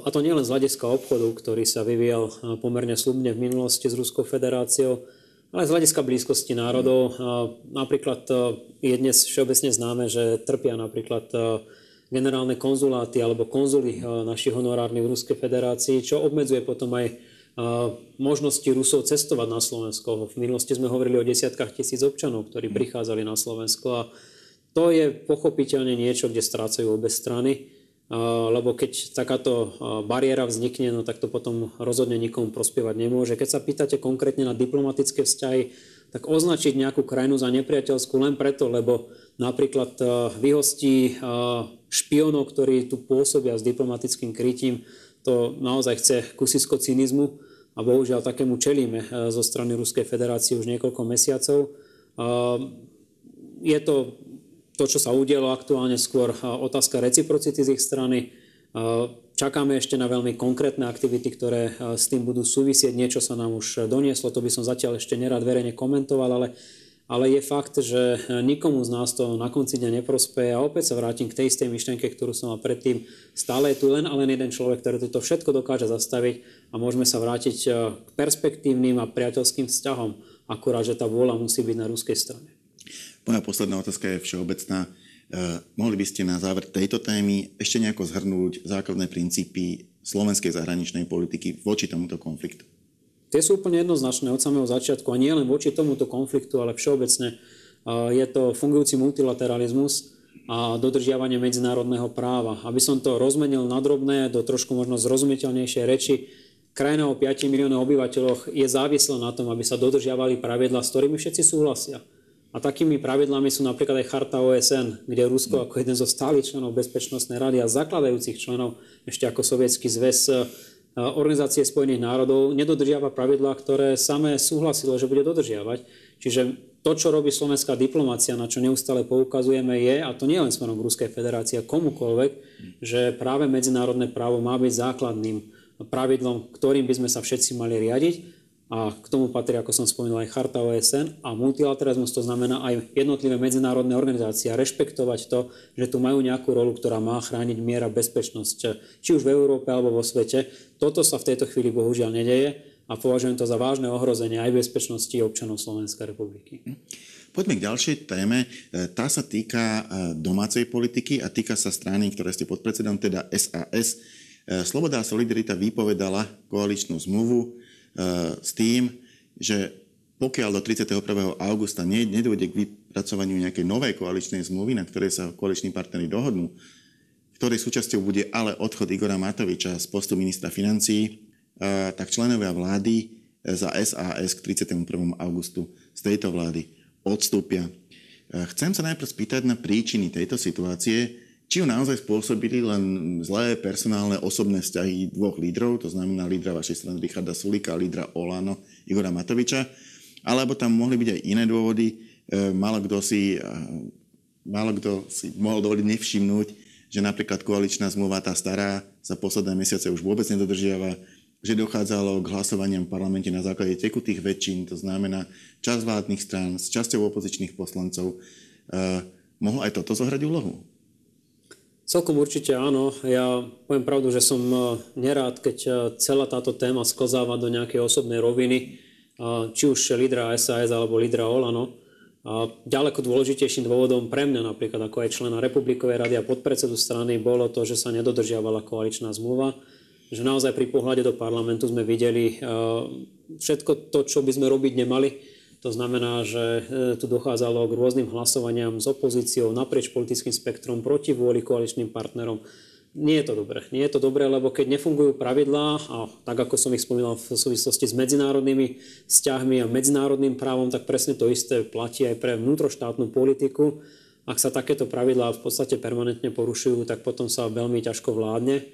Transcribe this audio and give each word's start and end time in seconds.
A 0.02 0.10
to 0.10 0.26
nielen 0.26 0.42
z 0.42 0.58
hľadiska 0.58 0.90
obchodu, 0.90 1.30
ktorý 1.38 1.70
sa 1.70 1.86
vyvíjal 1.86 2.30
e, 2.30 2.34
pomerne 2.58 2.98
slubne 2.98 3.30
v 3.34 3.50
minulosti 3.50 3.86
s 3.86 3.98
Ruskou 3.98 4.26
federáciou, 4.26 5.06
ale 5.54 5.68
z 5.68 5.74
hľadiska 5.76 6.02
blízkosti 6.02 6.56
národov. 6.56 7.20
Napríklad 7.76 8.24
je 8.80 8.96
dnes 8.96 9.28
všeobecne 9.28 9.68
známe, 9.68 10.08
že 10.08 10.40
trpia 10.48 10.80
napríklad 10.80 11.28
generálne 12.12 12.60
konzuláty 12.60 13.24
alebo 13.24 13.48
konzuly 13.48 13.98
eh, 13.98 14.04
našich 14.04 14.52
honorárnych 14.52 15.02
v 15.02 15.12
Ruskej 15.16 15.38
federácii, 15.40 16.04
čo 16.04 16.20
obmedzuje 16.20 16.60
potom 16.62 16.92
aj 16.94 17.08
eh, 17.08 17.18
možnosti 18.20 18.68
Rusov 18.68 19.08
cestovať 19.08 19.48
na 19.48 19.64
Slovensko. 19.64 20.28
V 20.28 20.36
minulosti 20.36 20.76
sme 20.76 20.92
hovorili 20.92 21.18
o 21.18 21.26
desiatkách 21.26 21.80
tisíc 21.80 22.04
občanov, 22.04 22.52
ktorí 22.52 22.68
prichádzali 22.70 23.24
na 23.24 23.40
Slovensko 23.40 23.88
a 23.96 24.04
to 24.72 24.92
je 24.92 25.12
pochopiteľne 25.12 26.00
niečo, 26.00 26.32
kde 26.32 26.44
strácajú 26.44 26.96
obe 26.96 27.08
strany, 27.08 27.52
eh, 27.56 28.16
lebo 28.52 28.76
keď 28.76 29.16
takáto 29.16 29.80
bariéra 30.04 30.44
vznikne, 30.44 30.92
no 30.92 31.08
tak 31.08 31.24
to 31.24 31.32
potom 31.32 31.72
rozhodne 31.80 32.20
nikomu 32.20 32.52
prospievať 32.52 32.96
nemôže. 33.00 33.40
Keď 33.40 33.48
sa 33.48 33.64
pýtate 33.64 33.96
konkrétne 34.04 34.44
na 34.44 34.52
diplomatické 34.52 35.24
vzťahy, 35.24 35.72
tak 36.12 36.28
označiť 36.28 36.76
nejakú 36.76 37.08
krajinu 37.08 37.40
za 37.40 37.48
nepriateľskú 37.48 38.20
len 38.20 38.36
preto, 38.36 38.68
lebo 38.68 39.08
napríklad 39.40 39.96
vyhostí 40.44 41.16
špionov, 41.92 42.48
ktorí 42.56 42.88
tu 42.88 43.04
pôsobia 43.04 43.60
s 43.60 43.68
diplomatickým 43.68 44.32
krytím, 44.32 44.88
to 45.28 45.54
naozaj 45.60 46.00
chce 46.00 46.18
kusisko 46.40 46.80
cynizmu 46.80 47.38
a 47.76 47.84
bohužiaľ 47.84 48.24
takému 48.24 48.56
čelíme 48.58 49.00
eh, 49.04 49.08
zo 49.30 49.44
strany 49.44 49.76
Ruskej 49.76 50.08
federácie 50.08 50.56
už 50.56 50.66
niekoľko 50.66 51.04
mesiacov. 51.04 51.76
Je 53.62 53.80
to 53.86 54.18
to, 54.76 54.84
čo 54.90 54.98
sa 54.98 55.14
udialo 55.14 55.54
aktuálne, 55.54 56.00
skôr 56.00 56.32
eh, 56.32 56.40
otázka 56.42 57.04
reciprocity 57.04 57.62
z 57.62 57.76
ich 57.76 57.84
strany. 57.84 58.34
Čakáme 59.36 59.76
ešte 59.76 60.00
na 60.00 60.08
veľmi 60.08 60.40
konkrétne 60.40 60.88
aktivity, 60.88 61.28
ktoré 61.36 61.76
s 62.00 62.08
tým 62.08 62.24
budú 62.24 62.48
súvisieť. 62.48 62.96
Niečo 62.96 63.20
sa 63.20 63.36
nám 63.36 63.52
už 63.60 63.84
donieslo, 63.92 64.32
to 64.32 64.40
by 64.40 64.48
som 64.48 64.64
zatiaľ 64.64 64.96
ešte 64.96 65.20
nerad 65.20 65.44
verejne 65.44 65.76
komentoval, 65.76 66.32
ale 66.32 66.48
ale 67.12 67.28
je 67.28 67.42
fakt, 67.44 67.76
že 67.76 68.24
nikomu 68.40 68.80
z 68.88 68.96
nás 68.96 69.12
to 69.12 69.36
na 69.36 69.52
konci 69.52 69.76
dňa 69.76 70.00
neprospeje 70.00 70.56
a 70.56 70.64
opäť 70.64 70.96
sa 70.96 70.96
vrátim 70.96 71.28
k 71.28 71.44
tej 71.44 71.52
istej 71.52 71.68
myšlenke, 71.68 72.08
ktorú 72.08 72.32
som 72.32 72.56
mal 72.56 72.64
predtým. 72.64 73.04
Stále 73.36 73.76
je 73.76 73.84
tu 73.84 73.92
len 73.92 74.08
a 74.08 74.16
len 74.16 74.32
jeden 74.32 74.48
človek, 74.48 74.80
ktorý 74.80 75.04
toto 75.04 75.20
všetko 75.20 75.52
dokáže 75.52 75.92
zastaviť 75.92 76.72
a 76.72 76.80
môžeme 76.80 77.04
sa 77.04 77.20
vrátiť 77.20 77.58
eh, 77.68 77.74
k 78.00 78.10
perspektívnym 78.16 78.96
a 79.04 79.12
priateľským 79.12 79.68
vzťahom, 79.68 80.16
akurát, 80.48 80.88
že 80.88 80.96
tá 80.96 81.04
vôľa 81.04 81.36
musí 81.36 81.60
byť 81.68 81.76
na 81.76 81.92
ruskej 81.92 82.16
strane. 82.16 82.48
Moja 83.28 83.44
posledná 83.44 83.84
otázka 83.84 84.08
je 84.08 84.24
všeobecná. 84.24 84.88
Eh, 84.88 85.60
mohli 85.76 86.00
by 86.00 86.06
ste 86.08 86.24
na 86.24 86.40
záver 86.40 86.64
tejto 86.64 87.04
témy 87.04 87.60
ešte 87.60 87.84
nejako 87.84 88.08
zhrnúť 88.08 88.64
základné 88.64 89.12
princípy 89.12 89.84
slovenskej 90.00 90.56
zahraničnej 90.56 91.04
politiky 91.12 91.60
voči 91.60 91.92
tomuto 91.92 92.16
konfliktu? 92.16 92.71
Tie 93.32 93.40
sú 93.40 93.56
úplne 93.56 93.80
jednoznačné 93.80 94.28
od 94.28 94.44
samého 94.44 94.68
začiatku 94.68 95.08
a 95.08 95.16
nie 95.16 95.32
len 95.32 95.48
voči 95.48 95.72
tomuto 95.72 96.04
konfliktu, 96.04 96.60
ale 96.60 96.76
všeobecne 96.76 97.40
je 98.12 98.26
to 98.28 98.52
fungujúci 98.52 99.00
multilateralizmus 99.00 100.14
a 100.52 100.76
dodržiavanie 100.76 101.40
medzinárodného 101.40 102.12
práva. 102.12 102.60
Aby 102.68 102.84
som 102.84 103.00
to 103.00 103.16
rozmenil 103.16 103.66
na 103.72 103.80
drobné 103.80 104.28
do 104.28 104.44
trošku 104.44 104.76
možno 104.76 105.00
zrozumiteľnejšej 105.00 105.84
reči, 105.88 106.28
krajina 106.76 107.08
o 107.08 107.16
5 107.16 107.48
miliónov 107.48 107.88
obyvateľoch 107.88 108.52
je 108.52 108.68
závislá 108.68 109.18
na 109.24 109.32
tom, 109.32 109.48
aby 109.48 109.64
sa 109.64 109.80
dodržiavali 109.80 110.44
pravidla, 110.44 110.84
s 110.84 110.92
ktorými 110.92 111.16
všetci 111.16 111.42
súhlasia. 111.42 112.04
A 112.52 112.60
takými 112.60 113.00
pravidlami 113.00 113.48
sú 113.48 113.64
napríklad 113.64 114.04
aj 114.04 114.12
charta 114.12 114.44
OSN, 114.44 115.08
kde 115.08 115.24
Rusko 115.24 115.64
ako 115.64 115.80
jeden 115.80 115.96
zo 115.96 116.04
stálych 116.04 116.52
členov 116.52 116.76
Bezpečnostnej 116.76 117.40
rady 117.40 117.64
a 117.64 117.72
zakladajúcich 117.72 118.36
členov, 118.36 118.76
ešte 119.08 119.24
ako 119.24 119.40
Sovietský 119.40 119.88
zväz 119.88 120.28
Organizácie 120.92 121.64
spojených 121.64 122.04
národov, 122.04 122.52
nedodržiava 122.52 123.16
pravidlá, 123.16 123.56
ktoré 123.56 123.96
samé 123.96 124.36
súhlasilo, 124.36 125.00
že 125.00 125.08
bude 125.08 125.24
dodržiavať. 125.24 125.88
Čiže 126.20 126.42
to, 126.84 126.92
čo 127.00 127.16
robí 127.16 127.32
slovenská 127.32 127.80
diplomácia, 127.80 128.36
na 128.36 128.52
čo 128.52 128.60
neustále 128.60 129.08
poukazujeme, 129.08 129.80
je, 129.80 130.04
a 130.04 130.12
to 130.12 130.28
nie 130.28 130.36
len 130.36 130.52
smerom 130.52 130.76
k 130.76 130.86
Ruskej 130.92 131.10
federácii, 131.14 131.64
a 131.64 131.68
komukoľvek, 131.68 132.32
že 132.84 133.16
práve 133.16 133.48
medzinárodné 133.48 134.12
právo 134.12 134.44
má 134.44 134.60
byť 134.60 134.74
základným 134.74 135.38
pravidlom, 135.88 136.52
ktorým 136.60 136.84
by 136.84 136.94
sme 137.00 137.10
sa 137.10 137.24
všetci 137.24 137.56
mali 137.56 137.80
riadiť 137.80 138.41
a 138.72 138.96
k 138.96 139.12
tomu 139.12 139.28
patrí, 139.28 139.60
ako 139.60 139.76
som 139.76 139.84
spomínal, 139.84 140.24
aj 140.24 140.32
charta 140.32 140.64
OSN 140.64 141.20
a 141.28 141.36
multilateralizmus, 141.36 142.16
to 142.16 142.24
znamená 142.24 142.64
aj 142.64 142.96
jednotlivé 142.96 143.36
medzinárodné 143.36 143.92
organizácie 144.00 144.48
a 144.48 144.56
rešpektovať 144.56 145.28
to, 145.28 145.52
že 145.76 145.92
tu 145.92 146.00
majú 146.00 146.24
nejakú 146.24 146.56
rolu, 146.56 146.72
ktorá 146.80 147.04
má 147.04 147.20
chrániť 147.20 147.60
miera 147.60 147.92
bezpečnosť, 147.92 148.60
či 149.04 149.10
už 149.12 149.28
v 149.28 149.36
Európe 149.36 149.68
alebo 149.68 149.92
vo 149.92 150.00
svete. 150.00 150.48
Toto 150.80 151.04
sa 151.04 151.20
v 151.20 151.36
tejto 151.36 151.52
chvíli 151.52 151.68
bohužiaľ 151.68 152.16
nedeje 152.16 152.64
a 152.88 152.96
považujem 152.96 153.36
to 153.36 153.44
za 153.44 153.60
vážne 153.60 153.92
ohrozenie 153.92 154.40
aj 154.40 154.56
bezpečnosti 154.56 155.20
občanov 155.20 155.60
Slovenskej 155.60 156.16
republiky. 156.16 156.64
Hm. 156.64 156.80
Poďme 157.36 157.60
k 157.60 157.66
ďalšej 157.68 157.96
téme. 158.08 158.48
E, 158.72 158.88
tá 158.96 159.12
sa 159.12 159.24
týka 159.24 159.60
e, 159.60 159.84
domácej 160.16 160.72
politiky 160.72 161.20
a 161.20 161.28
týka 161.28 161.60
sa 161.60 161.76
strany, 161.76 162.08
ktoré 162.16 162.32
ste 162.32 162.48
podpredsedom, 162.48 162.96
teda 162.96 163.28
SAS. 163.36 164.00
Sloboda 164.42 165.00
a 165.00 165.06
Solidarita 165.06 165.54
vypovedala 165.54 166.26
koaličnú 166.50 166.98
zmluvu 166.98 167.62
s 168.42 168.52
tým, 168.56 168.90
že 169.36 169.74
pokiaľ 170.22 170.50
do 170.54 170.62
31. 170.62 171.02
augusta 171.42 171.82
nedôjde 171.82 172.46
k 172.54 172.58
vypracovaniu 172.66 173.42
nejakej 173.42 173.66
novej 173.66 173.98
koaličnej 173.98 174.46
zmluvy, 174.46 174.78
na 174.78 174.86
ktorej 174.86 175.12
sa 175.18 175.34
koaliční 175.34 175.74
partnery 175.74 176.06
dohodnú, 176.06 176.54
ktorej 177.42 177.58
súčasťou 177.58 178.06
bude 178.06 178.30
ale 178.30 178.54
odchod 178.62 178.86
Igora 178.94 179.18
Matoviča 179.18 179.74
z 179.82 179.86
postu 179.90 180.14
ministra 180.14 180.54
financií, 180.54 181.26
tak 181.98 182.14
členovia 182.14 182.54
vlády 182.54 183.18
za 183.42 183.74
SAS 183.82 184.38
k 184.38 184.54
31. 184.54 185.18
augustu 185.18 185.74
z 185.98 186.02
tejto 186.06 186.30
vlády 186.30 186.70
odstúpia. 187.02 187.66
Chcem 188.30 188.78
sa 188.78 188.86
najprv 188.86 189.10
spýtať 189.10 189.42
na 189.50 189.58
príčiny 189.58 190.14
tejto 190.14 190.38
situácie, 190.38 191.21
či 191.52 191.60
ju 191.60 191.68
naozaj 191.68 192.08
spôsobili 192.08 192.64
len 192.64 193.20
zlé 193.28 193.60
personálne 193.60 194.16
osobné 194.24 194.64
vzťahy 194.64 195.12
dvoch 195.12 195.36
lídrov, 195.36 195.84
to 195.84 195.92
znamená 195.92 196.24
lídra 196.24 196.56
vašej 196.56 196.80
strany 196.80 197.04
Richarda 197.04 197.36
Sulika 197.36 197.76
a 197.76 197.82
lídra 197.82 198.08
Olano 198.16 198.64
Igora 198.88 199.12
Matoviča, 199.12 199.68
alebo 200.24 200.56
tam 200.56 200.72
mohli 200.72 200.96
byť 200.96 201.10
aj 201.12 201.22
iné 201.28 201.44
dôvody. 201.44 202.00
E, 202.32 202.56
málo 202.56 202.80
kto 202.80 203.04
si, 203.04 203.36
e, 203.36 203.44
málo 204.48 204.72
kto 204.80 205.12
si 205.12 205.36
mohol 205.36 205.60
dovoliť 205.60 205.84
nevšimnúť, 205.92 206.48
že 206.88 207.04
napríklad 207.04 207.44
koaličná 207.44 207.92
zmluva, 207.92 208.24
tá 208.24 208.32
stará, 208.32 208.88
sa 209.04 209.20
posledné 209.20 209.52
mesiace 209.52 209.92
už 209.92 210.00
vôbec 210.00 210.24
nedodržiava, 210.32 210.96
že 211.44 211.60
dochádzalo 211.60 212.24
k 212.24 212.32
hlasovaniam 212.32 212.88
v 212.88 212.94
parlamente 212.96 213.28
na 213.28 213.44
základe 213.44 213.76
tekutých 213.76 214.24
väčšín, 214.24 214.72
to 214.72 214.80
znamená 214.80 215.28
čas 215.60 215.84
vládnych 215.84 216.24
strán 216.24 216.56
s 216.56 216.72
časťou 216.72 217.12
opozičných 217.12 217.60
poslancov. 217.60 218.16
E, 218.72 219.04
mohlo 219.44 219.68
aj 219.68 219.76
toto 219.76 219.92
zohrať 219.92 220.24
úlohu? 220.24 220.71
Celkom 221.92 222.24
určite 222.24 222.56
áno. 222.56 222.96
Ja 223.04 223.44
poviem 223.68 223.84
pravdu, 223.84 224.16
že 224.16 224.24
som 224.24 224.40
e, 224.40 224.80
nerád, 224.96 225.44
keď 225.44 225.58
e, 225.60 225.72
celá 226.00 226.24
táto 226.24 226.56
téma 226.56 226.88
sklzáva 226.88 227.36
do 227.36 227.52
nejakej 227.52 227.84
osobnej 227.84 228.24
roviny, 228.24 228.58
e, 228.64 228.68
či 229.52 229.68
už 229.68 230.00
lídra 230.00 230.32
SAS 230.40 230.72
alebo 230.72 230.96
lídra 230.96 231.28
Olano. 231.28 231.76
A 232.24 232.48
ďaleko 232.64 233.04
dôležitejším 233.04 233.68
dôvodom 233.68 234.08
pre 234.08 234.24
mňa 234.24 234.40
napríklad 234.40 234.88
ako 234.88 235.04
aj 235.04 235.20
člena 235.20 235.44
Republikovej 235.44 236.00
rady 236.00 236.16
a 236.16 236.24
podpredsedu 236.24 236.80
strany 236.80 237.20
bolo 237.20 237.52
to, 237.52 237.68
že 237.68 237.76
sa 237.76 237.92
nedodržiavala 237.92 238.64
koaličná 238.64 239.12
zmluva, 239.12 239.52
že 240.16 240.24
naozaj 240.24 240.56
pri 240.56 240.72
pohľade 240.72 241.04
do 241.04 241.18
parlamentu 241.18 241.66
sme 241.66 241.82
videli 241.82 242.38
všetko 243.42 243.90
to, 243.90 244.06
čo 244.06 244.22
by 244.22 244.38
sme 244.38 244.54
robiť 244.54 244.86
nemali 244.86 245.10
to 245.62 245.70
znamená, 245.70 246.26
že 246.26 246.42
e, 246.42 246.62
tu 246.98 247.06
dochádzalo 247.06 247.70
k 247.70 247.78
rôznym 247.78 248.08
hlasovaniam 248.10 248.82
s 248.82 248.90
opozíciou 248.90 249.54
naprieč 249.54 249.94
politickým 249.94 250.34
spektrom 250.34 250.82
proti 250.82 251.14
vôli 251.14 251.46
koaličným 251.46 251.94
partnerom. 251.94 252.42
Nie 252.92 253.24
je 253.24 253.32
to 253.32 253.40
dobré. 253.40 253.64
Nie 253.72 253.88
je 253.88 253.96
to 253.96 254.04
dobré, 254.04 254.28
lebo 254.28 254.52
keď 254.52 254.68
nefungujú 254.76 255.16
pravidlá, 255.16 255.80
a 255.80 255.98
tak 256.28 256.44
ako 256.44 256.60
som 256.60 256.76
ich 256.76 256.84
spomínal 256.84 257.16
v 257.16 257.38
súvislosti 257.40 257.88
s 257.88 257.96
medzinárodnými 257.96 258.84
vzťahmi 259.08 259.64
a 259.64 259.70
medzinárodným 259.70 260.36
právom, 260.36 260.68
tak 260.68 260.84
presne 260.84 261.16
to 261.16 261.32
isté 261.32 261.64
platí 261.64 262.04
aj 262.04 262.20
pre 262.20 262.36
vnútroštátnu 262.36 263.08
politiku. 263.14 263.80
Ak 264.28 264.44
sa 264.44 264.52
takéto 264.52 264.90
pravidlá 264.92 265.40
v 265.40 265.42
podstate 265.46 265.80
permanentne 265.80 266.36
porušujú, 266.36 266.84
tak 266.84 267.06
potom 267.06 267.32
sa 267.32 267.48
veľmi 267.48 267.80
ťažko 267.80 268.12
vládne. 268.12 268.66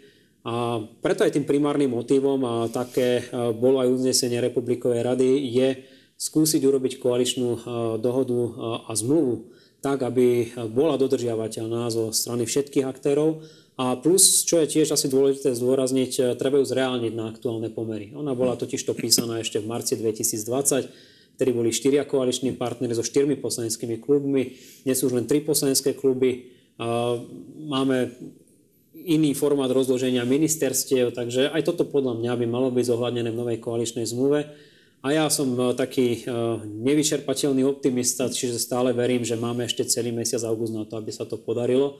A 0.47 0.81
preto 1.03 1.21
aj 1.21 1.35
tým 1.35 1.45
primárnym 1.45 1.91
motivom, 1.91 2.39
a 2.47 2.53
také 2.71 3.21
e, 3.21 3.51
bolo 3.53 3.83
aj 3.83 3.91
uznesenie 3.91 4.39
Republikovej 4.39 5.03
rady, 5.03 5.29
je 5.51 5.69
skúsiť 6.17 6.65
urobiť 6.65 6.97
koaličnú 6.97 7.49
eh, 7.53 7.59
dohodu 8.01 8.39
eh, 8.41 8.51
a 8.89 8.91
zmluvu 8.97 9.53
tak, 9.77 10.01
aby 10.01 10.57
bola 10.73 10.97
dodržiavateľná 10.97 11.93
zo 11.93 12.09
strany 12.09 12.49
všetkých 12.49 12.89
aktérov 12.89 13.45
a 13.77 13.93
plus, 13.93 14.41
čo 14.41 14.57
je 14.57 14.73
tiež 14.73 14.89
asi 14.89 15.05
dôležité 15.05 15.53
zdôrazniť, 15.53 16.11
eh, 16.17 16.23
treba 16.33 16.57
ju 16.57 16.65
zreálniť 16.65 17.13
na 17.13 17.29
aktuálne 17.29 17.69
pomery. 17.69 18.11
Ona 18.17 18.33
bola 18.33 18.57
totiž 18.57 18.81
to 18.81 18.97
písaná 18.97 19.39
ešte 19.39 19.61
v 19.61 19.69
marci 19.69 19.93
2020, 19.93 20.89
ktorí 21.37 21.51
boli 21.53 21.69
štyria 21.69 22.01
koaliční 22.01 22.57
partnery 22.57 22.97
so 22.97 23.05
štyrmi 23.05 23.37
poslaneckými 23.37 24.01
klubmi, 24.01 24.57
dnes 24.81 24.97
už 25.05 25.13
len 25.13 25.29
tri 25.29 25.37
poslanecké 25.37 25.93
kluby. 25.93 26.49
Máme 27.61 28.09
iný 29.05 29.37
formát 29.37 29.69
rozloženia 29.69 30.25
ministerstiev, 30.25 31.13
takže 31.13 31.53
aj 31.53 31.61
toto 31.61 31.85
podľa 31.85 32.17
mňa 32.17 32.33
by 32.41 32.45
malo 32.49 32.73
byť 32.73 32.85
zohľadnené 32.89 33.29
v 33.29 33.39
novej 33.39 33.57
koaličnej 33.61 34.09
zmluve. 34.09 34.49
A 35.07 35.15
ja 35.15 35.31
som 35.31 35.55
e, 35.55 35.71
taký 35.71 36.27
e, 36.27 36.35
nevyčerpateľný 36.83 37.63
optimista, 37.63 38.27
čiže 38.27 38.59
stále 38.59 38.91
verím, 38.91 39.23
že 39.23 39.39
máme 39.39 39.63
ešte 39.63 39.87
celý 39.87 40.11
mesiac 40.11 40.43
august 40.43 40.75
na 40.75 40.83
to, 40.83 40.99
aby 40.99 41.15
sa 41.15 41.23
to 41.23 41.39
podarilo. 41.39 41.95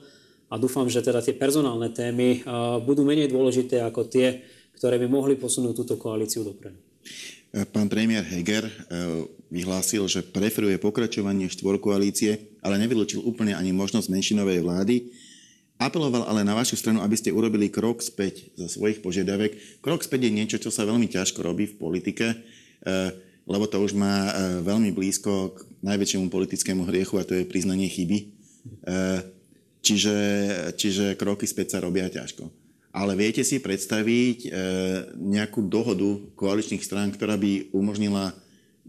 A 0.52 0.60
dúfam, 0.60 0.84
že 0.92 1.00
teda 1.00 1.24
tie 1.24 1.32
personálne 1.32 1.88
témy 1.88 2.44
e, 2.44 2.50
budú 2.84 3.08
menej 3.08 3.32
dôležité 3.32 3.80
ako 3.80 4.12
tie, 4.12 4.44
ktoré 4.76 5.00
by 5.00 5.08
mohli 5.08 5.40
posunúť 5.40 5.72
túto 5.72 5.96
koalíciu 5.96 6.44
dopredu. 6.44 6.76
Pán 7.72 7.88
premiér 7.88 8.28
Heger 8.28 8.68
vyhlásil, 9.48 10.04
že 10.04 10.20
preferuje 10.20 10.76
pokračovanie 10.76 11.48
štvorkoalície, 11.48 12.60
ale 12.60 12.76
nevylúčil 12.76 13.24
úplne 13.24 13.56
ani 13.56 13.72
možnosť 13.72 14.12
menšinovej 14.12 14.60
vlády. 14.60 15.08
Apeloval 15.80 16.28
ale 16.28 16.44
na 16.44 16.52
vašu 16.52 16.76
stranu, 16.76 17.00
aby 17.00 17.16
ste 17.16 17.32
urobili 17.32 17.72
krok 17.72 18.04
späť 18.04 18.52
za 18.60 18.68
svojich 18.68 19.00
požiadavek. 19.00 19.80
Krok 19.80 20.04
späť 20.04 20.28
je 20.28 20.36
niečo, 20.36 20.60
čo 20.60 20.68
sa 20.68 20.84
veľmi 20.84 21.08
ťažko 21.08 21.40
robí 21.40 21.64
v 21.72 21.78
politike. 21.80 22.36
Eh, 22.86 23.10
lebo 23.48 23.64
to 23.66 23.80
už 23.82 23.96
má 23.96 24.28
eh, 24.28 24.32
veľmi 24.62 24.94
blízko 24.94 25.56
k 25.56 25.58
najväčšiemu 25.82 26.30
politickému 26.30 26.86
hriechu 26.86 27.18
a 27.18 27.26
to 27.26 27.34
je 27.34 27.48
priznanie 27.48 27.90
chyby. 27.90 28.18
Eh, 28.86 29.20
čiže, 29.82 30.16
čiže 30.78 31.04
kroky 31.18 31.48
späť 31.48 31.76
sa 31.76 31.82
robia 31.82 32.06
ťažko. 32.06 32.46
Ale 32.88 33.14
viete 33.14 33.44
si 33.44 33.60
predstaviť 33.60 34.48
nejakú 35.20 35.60
dohodu 35.60 36.18
koaličných 36.34 36.82
strán, 36.82 37.12
ktorá 37.12 37.36
by 37.36 37.70
umožnila 37.70 38.32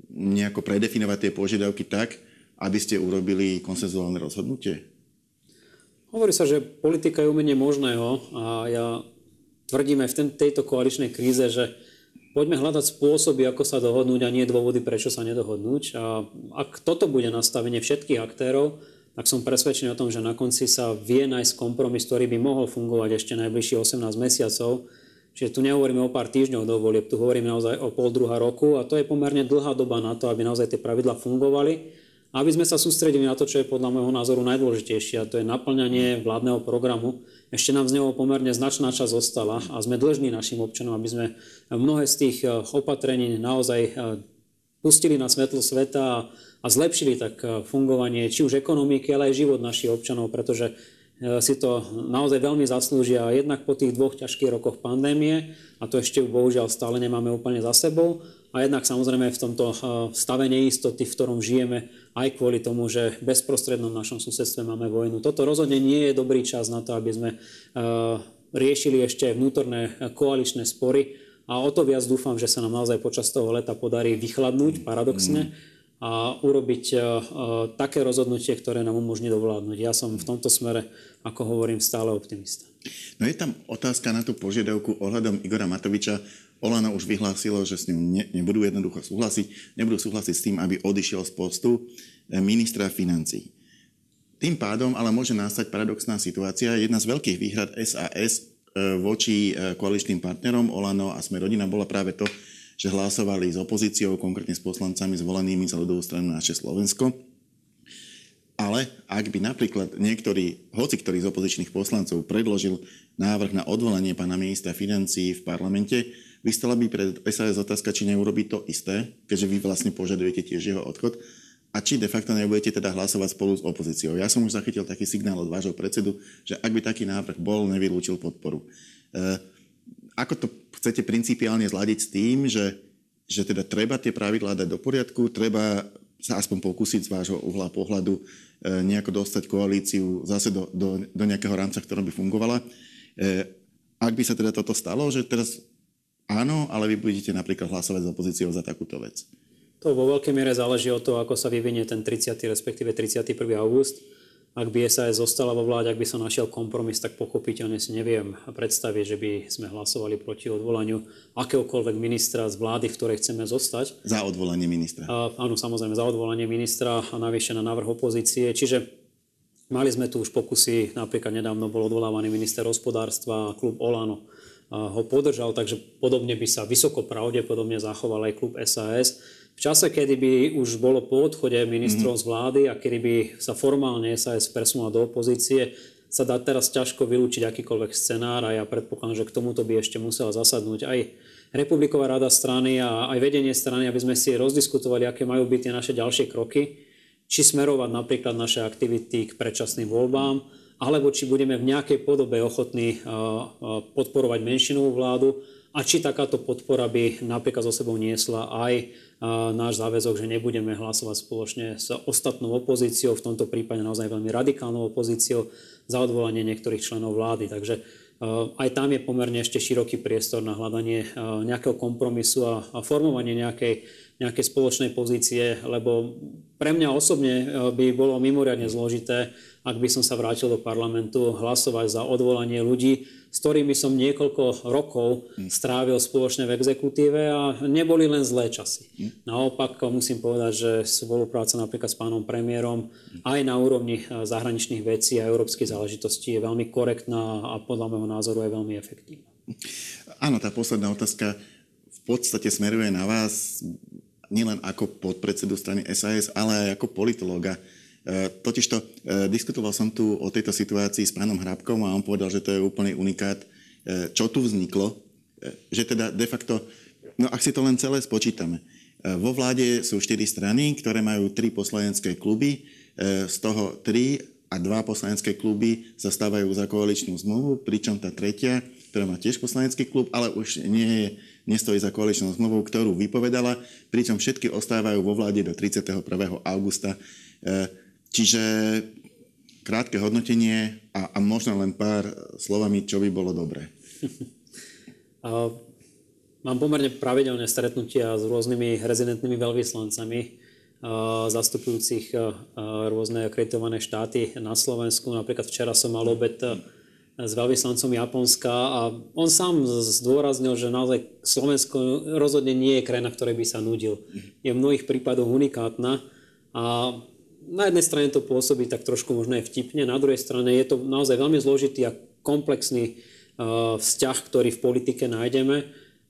nejako 0.10 0.64
predefinovať 0.64 1.28
tie 1.28 1.32
požiadavky 1.36 1.84
tak, 1.84 2.16
aby 2.64 2.80
ste 2.80 2.96
urobili 2.96 3.60
konsenzuálne 3.60 4.18
rozhodnutie? 4.18 4.88
Hovorí 6.10 6.32
sa, 6.34 6.48
že 6.48 6.64
politika 6.64 7.22
je 7.22 7.30
umenie 7.30 7.54
možného 7.54 8.08
a 8.34 8.44
ja 8.72 8.88
tvrdím 9.70 10.02
aj 10.02 10.10
v 10.16 10.34
tejto 10.34 10.66
koaličnej 10.66 11.14
kríze, 11.14 11.46
že 11.52 11.78
Poďme 12.30 12.62
hľadať 12.62 12.94
spôsoby, 12.94 13.42
ako 13.50 13.66
sa 13.66 13.82
dohodnúť 13.82 14.22
a 14.22 14.30
nie 14.30 14.46
dôvody, 14.46 14.86
prečo 14.86 15.10
sa 15.10 15.26
nedohodnúť. 15.26 15.84
A 15.98 16.30
ak 16.54 16.78
toto 16.86 17.10
bude 17.10 17.34
nastavenie 17.34 17.82
všetkých 17.82 18.22
aktérov, 18.22 18.78
tak 19.18 19.26
som 19.26 19.42
presvedčený 19.42 19.98
o 19.98 20.00
tom, 20.00 20.14
že 20.14 20.22
na 20.22 20.38
konci 20.38 20.70
sa 20.70 20.94
vie 20.94 21.26
nájsť 21.26 21.58
kompromis, 21.58 22.06
ktorý 22.06 22.30
by 22.30 22.38
mohol 22.38 22.70
fungovať 22.70 23.18
ešte 23.18 23.34
najbližšie 23.34 23.82
18 23.82 24.16
mesiacov. 24.22 24.86
Čiže 25.34 25.58
tu 25.58 25.60
nehovoríme 25.66 26.06
o 26.06 26.14
pár 26.14 26.30
týždňov 26.30 26.64
do 26.70 26.76
volieb, 26.78 27.10
tu 27.10 27.18
hovoríme 27.18 27.50
naozaj 27.50 27.82
o 27.82 27.90
pol 27.90 28.14
druhá 28.14 28.38
roku 28.38 28.78
a 28.78 28.86
to 28.86 28.96
je 28.96 29.04
pomerne 29.04 29.42
dlhá 29.44 29.74
doba 29.74 29.98
na 29.98 30.14
to, 30.14 30.30
aby 30.30 30.46
naozaj 30.46 30.70
tie 30.70 30.80
pravidla 30.80 31.18
fungovali 31.18 31.99
aby 32.30 32.50
sme 32.54 32.62
sa 32.62 32.78
sústredili 32.78 33.26
na 33.26 33.34
to, 33.34 33.50
čo 33.50 33.62
je 33.62 33.72
podľa 33.72 33.90
môjho 33.90 34.14
názoru 34.14 34.46
najdôležitejšie, 34.46 35.18
a 35.18 35.26
to 35.26 35.42
je 35.42 35.46
naplňanie 35.46 36.22
vládneho 36.22 36.62
programu. 36.62 37.26
Ešte 37.50 37.74
nám 37.74 37.90
z 37.90 37.98
neho 37.98 38.14
pomerne 38.14 38.54
značná 38.54 38.94
časť 38.94 39.10
zostala 39.10 39.58
a 39.74 39.78
sme 39.82 39.98
dlžní 39.98 40.30
našim 40.30 40.62
občanom, 40.62 40.94
aby 40.94 41.10
sme 41.10 41.26
mnohé 41.74 42.06
z 42.06 42.16
tých 42.22 42.38
eh, 42.46 42.62
opatrení 42.62 43.42
naozaj 43.42 43.82
eh, 43.82 43.92
pustili 44.86 45.18
na 45.18 45.26
svetlo 45.26 45.66
sveta 45.66 46.30
a 46.62 46.68
zlepšili 46.70 47.18
tak 47.18 47.42
eh, 47.42 47.66
fungovanie 47.66 48.30
či 48.30 48.46
už 48.46 48.62
ekonomiky, 48.62 49.10
ale 49.10 49.34
aj 49.34 49.40
život 49.42 49.58
našich 49.58 49.90
občanov, 49.90 50.30
pretože 50.30 50.78
si 51.20 51.54
to 51.60 51.84
naozaj 52.08 52.40
veľmi 52.40 52.64
zaslúžia 52.64 53.28
jednak 53.36 53.68
po 53.68 53.76
tých 53.76 53.92
dvoch 53.92 54.16
ťažkých 54.16 54.56
rokoch 54.56 54.80
pandémie, 54.80 55.56
a 55.80 55.88
to 55.88 56.00
ešte 56.00 56.24
bohužiaľ 56.24 56.72
stále 56.72 56.96
nemáme 56.96 57.28
úplne 57.28 57.60
za 57.60 57.76
sebou, 57.76 58.24
a 58.50 58.66
jednak 58.66 58.82
samozrejme 58.82 59.30
v 59.30 59.38
tomto 59.38 59.66
stave 60.18 60.50
neistoty, 60.50 61.06
v 61.06 61.14
ktorom 61.14 61.38
žijeme, 61.38 61.94
aj 62.18 62.40
kvôli 62.40 62.58
tomu, 62.58 62.90
že 62.90 63.22
bezprostrednom 63.22 63.94
našom 63.94 64.18
susedstve 64.18 64.66
máme 64.66 64.90
vojnu. 64.90 65.22
Toto 65.22 65.46
rozhodne 65.46 65.78
nie 65.78 66.10
je 66.10 66.18
dobrý 66.18 66.42
čas 66.42 66.66
na 66.74 66.82
to, 66.82 66.98
aby 66.98 67.12
sme 67.14 67.30
riešili 68.50 69.06
ešte 69.06 69.30
vnútorné 69.38 70.10
koaličné 70.18 70.66
spory 70.66 71.22
a 71.46 71.62
o 71.62 71.70
to 71.70 71.86
viac 71.86 72.02
dúfam, 72.10 72.42
že 72.42 72.50
sa 72.50 72.66
nám 72.66 72.74
naozaj 72.74 72.98
počas 73.06 73.30
toho 73.30 73.54
leta 73.54 73.78
podarí 73.78 74.18
vychladnúť 74.18 74.82
paradoxne 74.82 75.54
a 76.00 76.40
urobiť 76.40 76.96
také 77.76 78.00
rozhodnutie, 78.00 78.56
ktoré 78.56 78.88
nám 78.88 78.96
umožní 78.96 79.28
dovládnuť. 79.28 79.78
Ja 79.78 79.92
som 79.92 80.16
v 80.16 80.24
tomto 80.24 80.48
smere, 80.48 80.88
ako 81.28 81.44
hovorím, 81.44 81.84
stále 81.84 82.16
optimista. 82.16 82.64
No 83.20 83.28
je 83.28 83.36
tam 83.36 83.52
otázka 83.68 84.16
na 84.16 84.24
tú 84.24 84.32
požiadavku 84.32 84.96
ohľadom 85.04 85.44
Igora 85.44 85.68
Matoviča. 85.68 86.24
Olano 86.64 86.96
už 86.96 87.04
vyhlásilo, 87.04 87.60
že 87.68 87.76
s 87.76 87.88
ním 87.92 88.16
ne, 88.16 88.24
nebudú 88.32 88.64
jednoducho 88.64 89.04
súhlasiť. 89.04 89.76
Nebudú 89.76 90.00
súhlasiť 90.00 90.36
s 90.36 90.44
tým, 90.44 90.56
aby 90.60 90.80
odišiel 90.84 91.24
z 91.28 91.32
postu 91.36 91.84
eh, 91.84 92.40
ministra 92.40 92.88
financí. 92.88 93.52
Tým 94.40 94.56
pádom 94.56 94.96
ale 94.96 95.12
môže 95.12 95.36
nastať 95.36 95.68
paradoxná 95.68 96.16
situácia. 96.16 96.80
Jedna 96.80 96.96
z 96.96 97.12
veľkých 97.12 97.38
výhrad 97.40 97.76
SAS 97.84 98.48
voči 99.04 99.52
koaličným 99.76 100.22
partnerom 100.24 100.70
Olano 100.72 101.12
a 101.12 101.20
Sme 101.20 101.42
rodina 101.42 101.68
bola 101.68 101.84
práve 101.84 102.16
to, 102.16 102.24
že 102.80 102.88
hlasovali 102.88 103.52
s 103.52 103.60
opozíciou, 103.60 104.16
konkrétne 104.16 104.56
s 104.56 104.64
poslancami 104.64 105.20
zvolenými 105.20 105.68
za 105.68 105.76
ľudovú 105.76 106.00
stranu 106.00 106.32
naše 106.32 106.56
Slovensko 106.56 107.12
ale 108.60 108.92
ak 109.08 109.32
by 109.32 109.40
napríklad 109.40 109.96
niektorý, 109.96 110.60
hoci 110.76 111.00
ktorý 111.00 111.24
z 111.24 111.32
opozičných 111.32 111.72
poslancov 111.72 112.28
predložil 112.28 112.84
návrh 113.16 113.56
na 113.56 113.64
odvolanie 113.64 114.12
pána 114.12 114.36
ministra 114.36 114.76
financií 114.76 115.32
v 115.32 115.48
parlamente, 115.48 116.12
vystala 116.44 116.76
by 116.76 116.92
pred 116.92 117.24
SAS 117.32 117.56
otázka, 117.56 117.96
či 117.96 118.04
neurobi 118.12 118.52
to 118.52 118.68
isté, 118.68 119.16
keďže 119.32 119.48
vy 119.48 119.58
vlastne 119.64 119.96
požadujete 119.96 120.44
tiež 120.44 120.76
jeho 120.76 120.84
odchod, 120.84 121.16
a 121.72 121.80
či 121.80 122.02
de 122.02 122.12
facto 122.12 122.36
nebudete 122.36 122.76
teda 122.76 122.92
hlasovať 122.92 123.32
spolu 123.32 123.54
s 123.56 123.64
opozíciou. 123.64 124.20
Ja 124.20 124.28
som 124.28 124.44
už 124.44 124.58
zachytil 124.60 124.84
taký 124.84 125.08
signál 125.08 125.40
od 125.40 125.48
vášho 125.48 125.72
predsedu, 125.72 126.20
že 126.44 126.60
ak 126.60 126.72
by 126.74 126.82
taký 126.84 127.08
návrh 127.08 127.40
bol, 127.40 127.70
nevylúčil 127.70 128.18
podporu. 128.18 128.66
E, 129.14 129.38
ako 130.20 130.34
to 130.36 130.48
chcete 130.76 131.08
principiálne 131.08 131.64
zladiť 131.64 131.98
s 132.00 132.12
tým, 132.12 132.38
že, 132.52 132.76
že 133.24 133.48
teda 133.48 133.64
treba 133.64 133.96
tie 133.96 134.12
pravidlá 134.12 134.56
dať 134.60 134.68
do 134.68 134.80
poriadku, 134.80 135.32
treba 135.32 135.88
sa 136.20 136.36
aspoň 136.36 136.60
pokúsiť 136.60 137.08
z 137.08 137.12
vášho 137.16 137.40
uhla 137.40 137.72
pohľadu 137.72 138.20
e, 138.20 138.22
nejako 138.84 139.24
dostať 139.24 139.48
koalíciu 139.48 140.28
zase 140.28 140.52
do, 140.52 140.68
do, 140.76 141.00
do 141.08 141.24
nejakého 141.24 141.56
rámca, 141.56 141.80
ktorom 141.80 142.04
by 142.04 142.12
fungovala. 142.12 142.60
E, 143.16 143.48
ak 144.00 144.14
by 144.16 144.24
sa 144.28 144.36
teda 144.36 144.52
toto 144.52 144.76
stalo, 144.76 145.08
že 145.08 145.24
teraz 145.24 145.64
áno, 146.28 146.68
ale 146.68 146.92
vy 146.92 147.00
budete 147.00 147.32
napríklad 147.32 147.72
hlasovať 147.72 148.04
s 148.04 148.12
opozíciou 148.12 148.52
za 148.52 148.60
takúto 148.60 149.00
vec. 149.00 149.24
To 149.80 149.96
vo 149.96 150.12
veľkej 150.20 150.36
miere 150.36 150.52
záleží 150.52 150.92
od 150.92 151.00
toho, 151.00 151.24
ako 151.24 151.40
sa 151.40 151.48
vyvinie 151.48 151.88
ten 151.88 152.04
30. 152.04 152.36
respektíve 152.52 152.92
31. 152.92 153.32
august 153.56 154.04
ak 154.58 154.68
by 154.74 154.90
SAS 154.90 155.22
zostala 155.22 155.54
vo 155.54 155.62
vláde, 155.64 155.94
ak 155.94 156.00
by 156.02 156.08
sa 156.10 156.18
našiel 156.18 156.50
kompromis, 156.50 156.98
tak 156.98 157.16
pochopiteľne 157.16 157.78
si 157.78 157.94
neviem 157.94 158.34
predstaviť, 158.50 159.04
že 159.06 159.18
by 159.18 159.32
sme 159.48 159.68
hlasovali 159.70 160.18
proti 160.18 160.50
odvolaniu 160.50 161.06
akéhokoľvek 161.38 161.96
ministra 161.96 162.50
z 162.50 162.58
vlády, 162.58 162.90
v 162.90 162.98
ktorej 162.98 163.22
chceme 163.22 163.46
zostať. 163.46 164.02
Za 164.04 164.26
odvolanie 164.26 164.66
ministra. 164.66 165.06
A, 165.06 165.30
áno, 165.38 165.54
samozrejme, 165.54 165.94
za 165.94 166.04
odvolanie 166.04 166.50
ministra 166.50 167.06
a 167.06 167.16
navyše 167.22 167.54
na 167.54 167.62
návrh 167.62 167.94
opozície. 167.94 168.50
Čiže 168.50 168.90
mali 169.70 169.94
sme 169.94 170.10
tu 170.10 170.26
už 170.26 170.34
pokusy, 170.34 170.98
napríklad 170.98 171.30
nedávno 171.30 171.70
bol 171.70 171.86
odvolávaný 171.86 172.34
minister 172.34 172.66
hospodárstva 172.66 173.54
a 173.54 173.56
klub 173.56 173.78
Olano 173.78 174.26
ho 174.70 175.02
podržal, 175.02 175.50
takže 175.50 175.82
podobne 175.98 176.38
by 176.38 176.46
sa 176.46 176.62
vysoko 176.62 177.02
pravdepodobne 177.02 177.82
zachoval 177.82 178.30
aj 178.30 178.38
klub 178.38 178.54
SAS. 178.70 179.18
V 179.60 179.68
čase, 179.68 179.92
kedy 179.92 180.16
by 180.16 180.34
už 180.56 180.80
bolo 180.80 181.04
po 181.04 181.28
odchode 181.28 181.60
ministrov 181.68 182.16
mm. 182.16 182.20
z 182.24 182.24
vlády 182.24 182.62
a 182.72 182.80
kedy 182.80 182.98
by 183.04 183.16
sa 183.44 183.52
formálne 183.52 184.08
SAS 184.16 184.48
presunula 184.48 184.88
do 184.88 185.04
opozície, 185.04 185.76
sa 186.08 186.24
dá 186.24 186.40
teraz 186.40 186.72
ťažko 186.72 187.04
vylúčiť 187.04 187.44
akýkoľvek 187.44 187.92
scenár 187.92 188.48
a 188.48 188.56
ja 188.56 188.64
predpokladám, 188.64 189.20
že 189.20 189.28
k 189.28 189.36
tomuto 189.36 189.68
by 189.68 189.84
ešte 189.84 190.00
musela 190.00 190.32
zasadnúť 190.32 190.88
aj 190.88 191.00
Republiková 191.52 192.08
rada 192.08 192.32
strany 192.32 192.80
a 192.80 193.12
aj 193.12 193.20
vedenie 193.20 193.52
strany, 193.52 193.92
aby 193.92 194.00
sme 194.00 194.16
si 194.16 194.32
rozdiskutovali, 194.32 195.04
aké 195.04 195.28
majú 195.28 195.44
byť 195.44 195.60
tie 195.60 195.74
naše 195.76 195.92
ďalšie 195.92 196.32
kroky, 196.32 196.88
či 197.28 197.44
smerovať 197.44 197.90
napríklad 197.92 198.40
naše 198.40 198.64
aktivity 198.64 199.28
k 199.28 199.36
predčasným 199.36 199.92
voľbám, 199.92 200.40
alebo 200.80 201.12
či 201.12 201.28
budeme 201.28 201.60
v 201.60 201.68
nejakej 201.68 202.08
podobe 202.08 202.40
ochotní 202.40 203.04
podporovať 203.92 204.40
menšinovú 204.40 204.96
vládu 204.96 205.44
a 205.76 205.84
či 205.84 206.00
takáto 206.00 206.40
podpora 206.40 206.88
by 206.88 207.22
napríklad 207.28 207.68
so 207.68 207.76
sebou 207.76 208.00
niesla 208.00 208.50
aj 208.50 208.74
náš 209.52 209.84
záväzok, 209.84 210.16
že 210.16 210.32
nebudeme 210.32 210.80
hlasovať 210.80 211.16
spoločne 211.20 211.68
s 211.76 211.92
ostatnou 211.92 212.56
opozíciou, 212.56 213.20
v 213.20 213.26
tomto 213.32 213.52
prípade 213.52 213.84
naozaj 213.84 214.08
veľmi 214.08 214.32
radikálnou 214.32 214.88
opozíciou, 214.96 215.52
za 215.90 215.98
odvolanie 216.00 216.46
niektorých 216.46 216.86
členov 216.86 217.18
vlády. 217.18 217.50
Takže 217.50 217.74
e, 217.76 217.82
aj 218.56 218.70
tam 218.78 218.94
je 218.94 219.02
pomerne 219.02 219.42
ešte 219.42 219.58
široký 219.58 219.98
priestor 219.98 220.46
na 220.46 220.54
hľadanie 220.54 221.04
e, 221.04 221.08
nejakého 221.50 221.74
kompromisu 221.74 222.40
a, 222.46 222.80
formovanie 222.86 223.34
nejakej, 223.34 223.90
nejakej 224.22 224.46
spoločnej 224.46 224.94
pozície, 224.94 225.58
lebo 225.66 226.16
pre 226.62 226.78
mňa 226.78 226.94
osobne 226.94 227.34
e, 227.42 227.46
by 227.74 227.86
bolo 227.98 228.22
mimoriadne 228.22 228.70
zložité, 228.70 229.34
ak 229.66 229.82
by 229.82 229.90
som 229.90 230.06
sa 230.06 230.14
vrátil 230.14 230.48
do 230.48 230.62
parlamentu, 230.62 231.34
hlasovať 231.34 231.90
za 231.90 232.02
odvolanie 232.06 232.62
ľudí, 232.62 233.19
s 233.30 233.38
ktorými 233.46 233.78
som 233.78 233.94
niekoľko 233.94 234.66
rokov 234.66 235.30
strávil 235.54 236.02
spoločne 236.02 236.50
v 236.50 236.58
exekutíve 236.58 237.22
a 237.30 237.42
neboli 237.66 238.10
len 238.10 238.26
zlé 238.26 238.50
časy. 238.50 238.90
Naopak 239.30 239.78
musím 239.94 240.18
povedať, 240.18 240.54
že 240.54 240.72
spolupráca 240.90 241.54
napríklad 241.62 241.94
s 241.94 241.98
pánom 241.98 242.26
premiérom 242.26 242.90
aj 243.22 243.40
na 243.46 243.56
úrovni 243.56 244.02
eh, 244.02 244.26
zahraničných 244.26 244.82
vecí 244.82 245.22
a 245.22 245.30
európskych 245.30 245.70
záležitostí 245.70 246.36
je 246.36 246.46
veľmi 246.46 246.74
korektná 246.74 247.54
a 247.54 247.62
podľa 247.62 247.88
môjho 247.94 248.10
názoru 248.10 248.46
je 248.46 248.56
veľmi 248.56 248.74
efektívna. 248.76 249.30
Áno, 250.22 250.38
tá 250.38 250.54
posledná 250.54 250.90
otázka 250.94 251.38
v 251.90 252.00
podstate 252.06 252.50
smeruje 252.50 252.90
na 252.94 253.06
vás 253.06 253.62
nielen 254.30 254.62
ako 254.62 255.02
podpredsedu 255.02 255.58
strany 255.58 255.82
SAS, 255.94 256.30
ale 256.38 256.54
aj 256.54 256.70
ako 256.78 256.88
politológa. 256.94 257.58
E, 258.10 258.26
totižto 258.42 258.76
e, 258.82 258.84
diskutoval 259.30 259.70
som 259.70 259.94
tu 259.94 260.18
o 260.18 260.28
tejto 260.34 260.50
situácii 260.50 261.06
s 261.06 261.14
pánom 261.14 261.38
Hrabkom 261.38 261.86
a 261.86 261.94
on 261.94 262.02
povedal, 262.02 262.34
že 262.34 262.42
to 262.42 262.50
je 262.50 262.58
úplný 262.58 262.98
unikát, 262.98 263.38
e, 263.86 264.10
čo 264.18 264.26
tu 264.26 264.42
vzniklo, 264.42 264.98
že 265.70 265.86
teda 265.86 266.10
de 266.10 266.26
facto, 266.26 266.58
no 267.16 267.30
ak 267.30 267.40
si 267.40 267.54
to 267.54 267.62
len 267.62 267.78
celé 267.80 268.02
spočítame, 268.04 268.60
vo 269.00 269.32
vláde 269.32 269.88
sú 269.88 270.04
štyri 270.04 270.28
strany, 270.28 270.76
ktoré 270.76 271.00
majú 271.00 271.32
tri 271.32 271.48
poslanecké 271.48 272.20
kluby, 272.20 272.68
z 273.00 273.36
toho 273.40 273.80
tri 273.80 274.20
a 274.52 274.60
dva 274.60 274.84
poslanecké 274.84 275.40
kluby 275.40 275.96
sa 275.96 276.12
stávajú 276.12 276.52
za 276.52 276.68
koaličnú 276.68 277.16
zmluvu, 277.16 277.64
pričom 277.64 277.96
tá 277.96 278.12
tretia, 278.12 278.60
ktorá 278.92 279.08
má 279.08 279.16
tiež 279.16 279.40
poslanecký 279.40 279.88
klub, 279.88 280.12
ale 280.12 280.28
už 280.36 280.68
nie 280.68 280.84
je, 280.84 281.08
nestojí 281.48 281.80
za 281.80 281.96
koaličnou 281.96 282.36
zmluvou, 282.36 282.60
ktorú 282.68 282.92
vypovedala, 283.00 283.56
pričom 283.88 284.20
všetky 284.20 284.52
ostávajú 284.52 285.00
vo 285.00 285.16
vláde 285.16 285.48
do 285.48 285.56
31. 285.56 286.04
augusta. 286.44 287.00
Čiže 288.10 288.42
krátke 289.62 290.02
hodnotenie 290.02 290.82
a, 290.98 291.14
a 291.14 291.18
možno 291.22 291.58
len 291.62 291.78
pár 291.78 292.10
slovami, 292.42 292.90
čo 292.90 292.98
by 292.98 293.10
bolo 293.14 293.34
dobré. 293.38 293.70
Mám 296.40 296.58
pomerne 296.58 296.88
pravidelné 296.88 297.46
stretnutia 297.52 298.16
s 298.16 298.24
rôznymi 298.24 298.80
rezidentnými 298.80 299.36
veľvyslancami 299.36 300.20
zastupujúcich 301.28 302.16
rôzne 302.88 303.28
akreditované 303.28 303.84
štáty 303.84 304.32
na 304.40 304.56
Slovensku. 304.56 305.12
Napríklad 305.12 305.52
včera 305.52 305.76
som 305.76 305.92
mal 305.92 306.08
obed 306.08 306.40
s 307.20 307.32
veľvyslancom 307.36 307.92
Japonska 307.92 308.48
a 308.48 308.80
on 309.12 309.28
sám 309.28 309.68
zdôraznil, 309.68 310.56
že 310.56 310.72
naozaj 310.72 311.04
Slovensko 311.20 312.08
rozhodne 312.16 312.56
nie 312.56 312.80
je 312.80 312.88
krajina, 312.88 313.12
ktorej 313.12 313.36
by 313.36 313.44
sa 313.44 313.60
nudil. 313.60 314.00
Je 314.40 314.56
v 314.56 314.60
mnohých 314.60 314.88
prípadoch 314.88 315.28
unikátna 315.28 316.00
a 316.56 316.96
na 317.48 317.70
jednej 317.70 317.86
strane 317.86 318.08
to 318.12 318.26
pôsobí 318.26 318.68
tak 318.68 318.84
trošku 318.84 319.16
možno 319.16 319.40
aj 319.40 319.48
vtipne, 319.48 319.88
na 319.88 319.96
druhej 320.02 320.20
strane 320.20 320.52
je 320.52 320.66
to 320.68 320.76
naozaj 320.76 321.16
veľmi 321.16 321.40
zložitý 321.40 321.88
a 321.88 321.96
komplexný 322.26 323.00
uh, 323.40 323.80
vzťah, 323.80 324.18
ktorý 324.28 324.50
v 324.54 324.64
politike 324.64 325.08
nájdeme. 325.08 325.70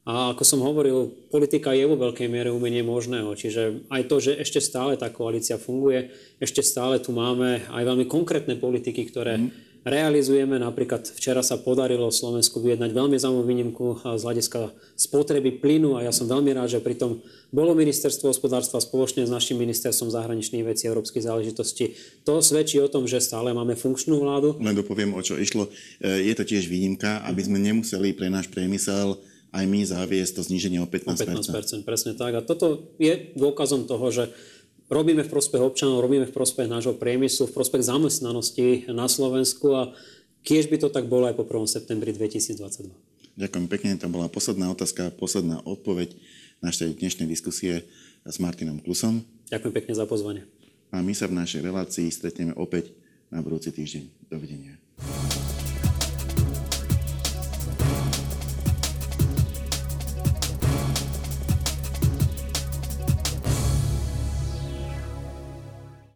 A 0.10 0.34
ako 0.34 0.42
som 0.42 0.66
hovoril, 0.66 1.30
politika 1.30 1.70
je 1.70 1.86
vo 1.86 1.94
veľkej 1.94 2.26
miere 2.34 2.50
umenie 2.50 2.82
možného. 2.82 3.38
Čiže 3.38 3.86
aj 3.94 4.10
to, 4.10 4.18
že 4.18 4.42
ešte 4.42 4.58
stále 4.58 4.98
tá 4.98 5.14
koalícia 5.14 5.62
funguje, 5.62 6.10
ešte 6.42 6.66
stále 6.66 6.98
tu 6.98 7.14
máme 7.14 7.62
aj 7.70 7.84
veľmi 7.86 8.10
konkrétne 8.10 8.58
politiky, 8.58 9.06
ktoré 9.06 9.38
mm 9.38 9.69
realizujeme. 9.90 10.62
Napríklad 10.62 11.10
včera 11.18 11.42
sa 11.42 11.58
podarilo 11.58 12.08
Slovensku 12.14 12.62
vyjednať 12.62 12.94
veľmi 12.94 13.18
zaujímavú 13.18 13.46
výnimku 13.46 13.86
z 14.06 14.22
hľadiska 14.24 14.72
spotreby 14.96 15.58
plynu 15.58 15.98
a 15.98 16.06
ja 16.06 16.14
som 16.14 16.30
veľmi 16.30 16.54
rád, 16.54 16.78
že 16.78 16.80
pritom 16.80 17.20
bolo 17.50 17.74
ministerstvo 17.74 18.30
hospodárstva 18.30 18.78
spoločne 18.78 19.26
s 19.26 19.34
našim 19.34 19.58
ministerstvom 19.58 20.14
zahraničných 20.14 20.64
vecí 20.64 20.86
a 20.86 20.94
európskych 20.94 21.26
záležitostí. 21.26 21.98
To 22.24 22.46
svedčí 22.46 22.78
o 22.78 22.88
tom, 22.88 23.10
že 23.10 23.18
stále 23.18 23.52
máme 23.52 23.74
funkčnú 23.74 24.22
vládu. 24.22 24.54
Len 24.62 24.78
dopoviem, 24.78 25.18
o 25.18 25.22
čo 25.26 25.34
išlo. 25.34 25.68
E, 25.98 26.30
je 26.30 26.34
to 26.38 26.46
tiež 26.46 26.70
výnimka, 26.70 27.26
aby 27.26 27.42
sme 27.42 27.58
nemuseli 27.58 28.14
pre 28.14 28.30
náš 28.30 28.48
priemysel 28.54 29.18
aj 29.50 29.66
my 29.66 29.82
zaviesť 29.82 30.38
to 30.38 30.42
zníženie 30.46 30.78
o 30.78 30.86
15%. 30.86 31.10
O 31.10 31.42
15%, 31.82 31.90
presne 31.90 32.14
tak. 32.14 32.38
A 32.38 32.46
toto 32.46 32.94
je 33.02 33.34
dôkazom 33.34 33.90
toho, 33.90 34.14
že 34.14 34.30
robíme 34.90 35.22
v 35.24 35.30
prospech 35.30 35.62
občanov, 35.62 36.02
robíme 36.02 36.26
v 36.26 36.34
prospech 36.34 36.68
nášho 36.68 36.98
priemyslu, 36.98 37.48
v 37.48 37.56
prospech 37.56 37.88
zamestnanosti 37.88 38.90
na 38.90 39.06
Slovensku 39.06 39.78
a 39.78 39.94
kiež 40.42 40.68
by 40.68 40.82
to 40.82 40.90
tak 40.90 41.06
bolo 41.06 41.30
aj 41.30 41.38
po 41.38 41.46
1. 41.46 41.70
septembri 41.70 42.12
2022. 42.12 42.90
Ďakujem 43.40 43.66
pekne, 43.72 43.96
to 43.96 44.12
bola 44.12 44.28
posledná 44.28 44.68
otázka, 44.68 45.16
posledná 45.16 45.64
odpoveď 45.64 46.12
našej 46.60 47.00
dnešnej 47.00 47.28
diskusie 47.30 47.88
s 48.28 48.36
Martinom 48.42 48.84
Klusom. 48.84 49.24
Ďakujem 49.48 49.74
pekne 49.74 49.94
za 49.96 50.04
pozvanie. 50.04 50.44
A 50.92 51.00
my 51.00 51.14
sa 51.16 51.30
v 51.30 51.38
našej 51.40 51.64
relácii 51.64 52.10
stretneme 52.12 52.52
opäť 52.58 52.92
na 53.32 53.40
budúci 53.40 53.72
týždeň. 53.72 54.28
Dovidenia. 54.28 54.76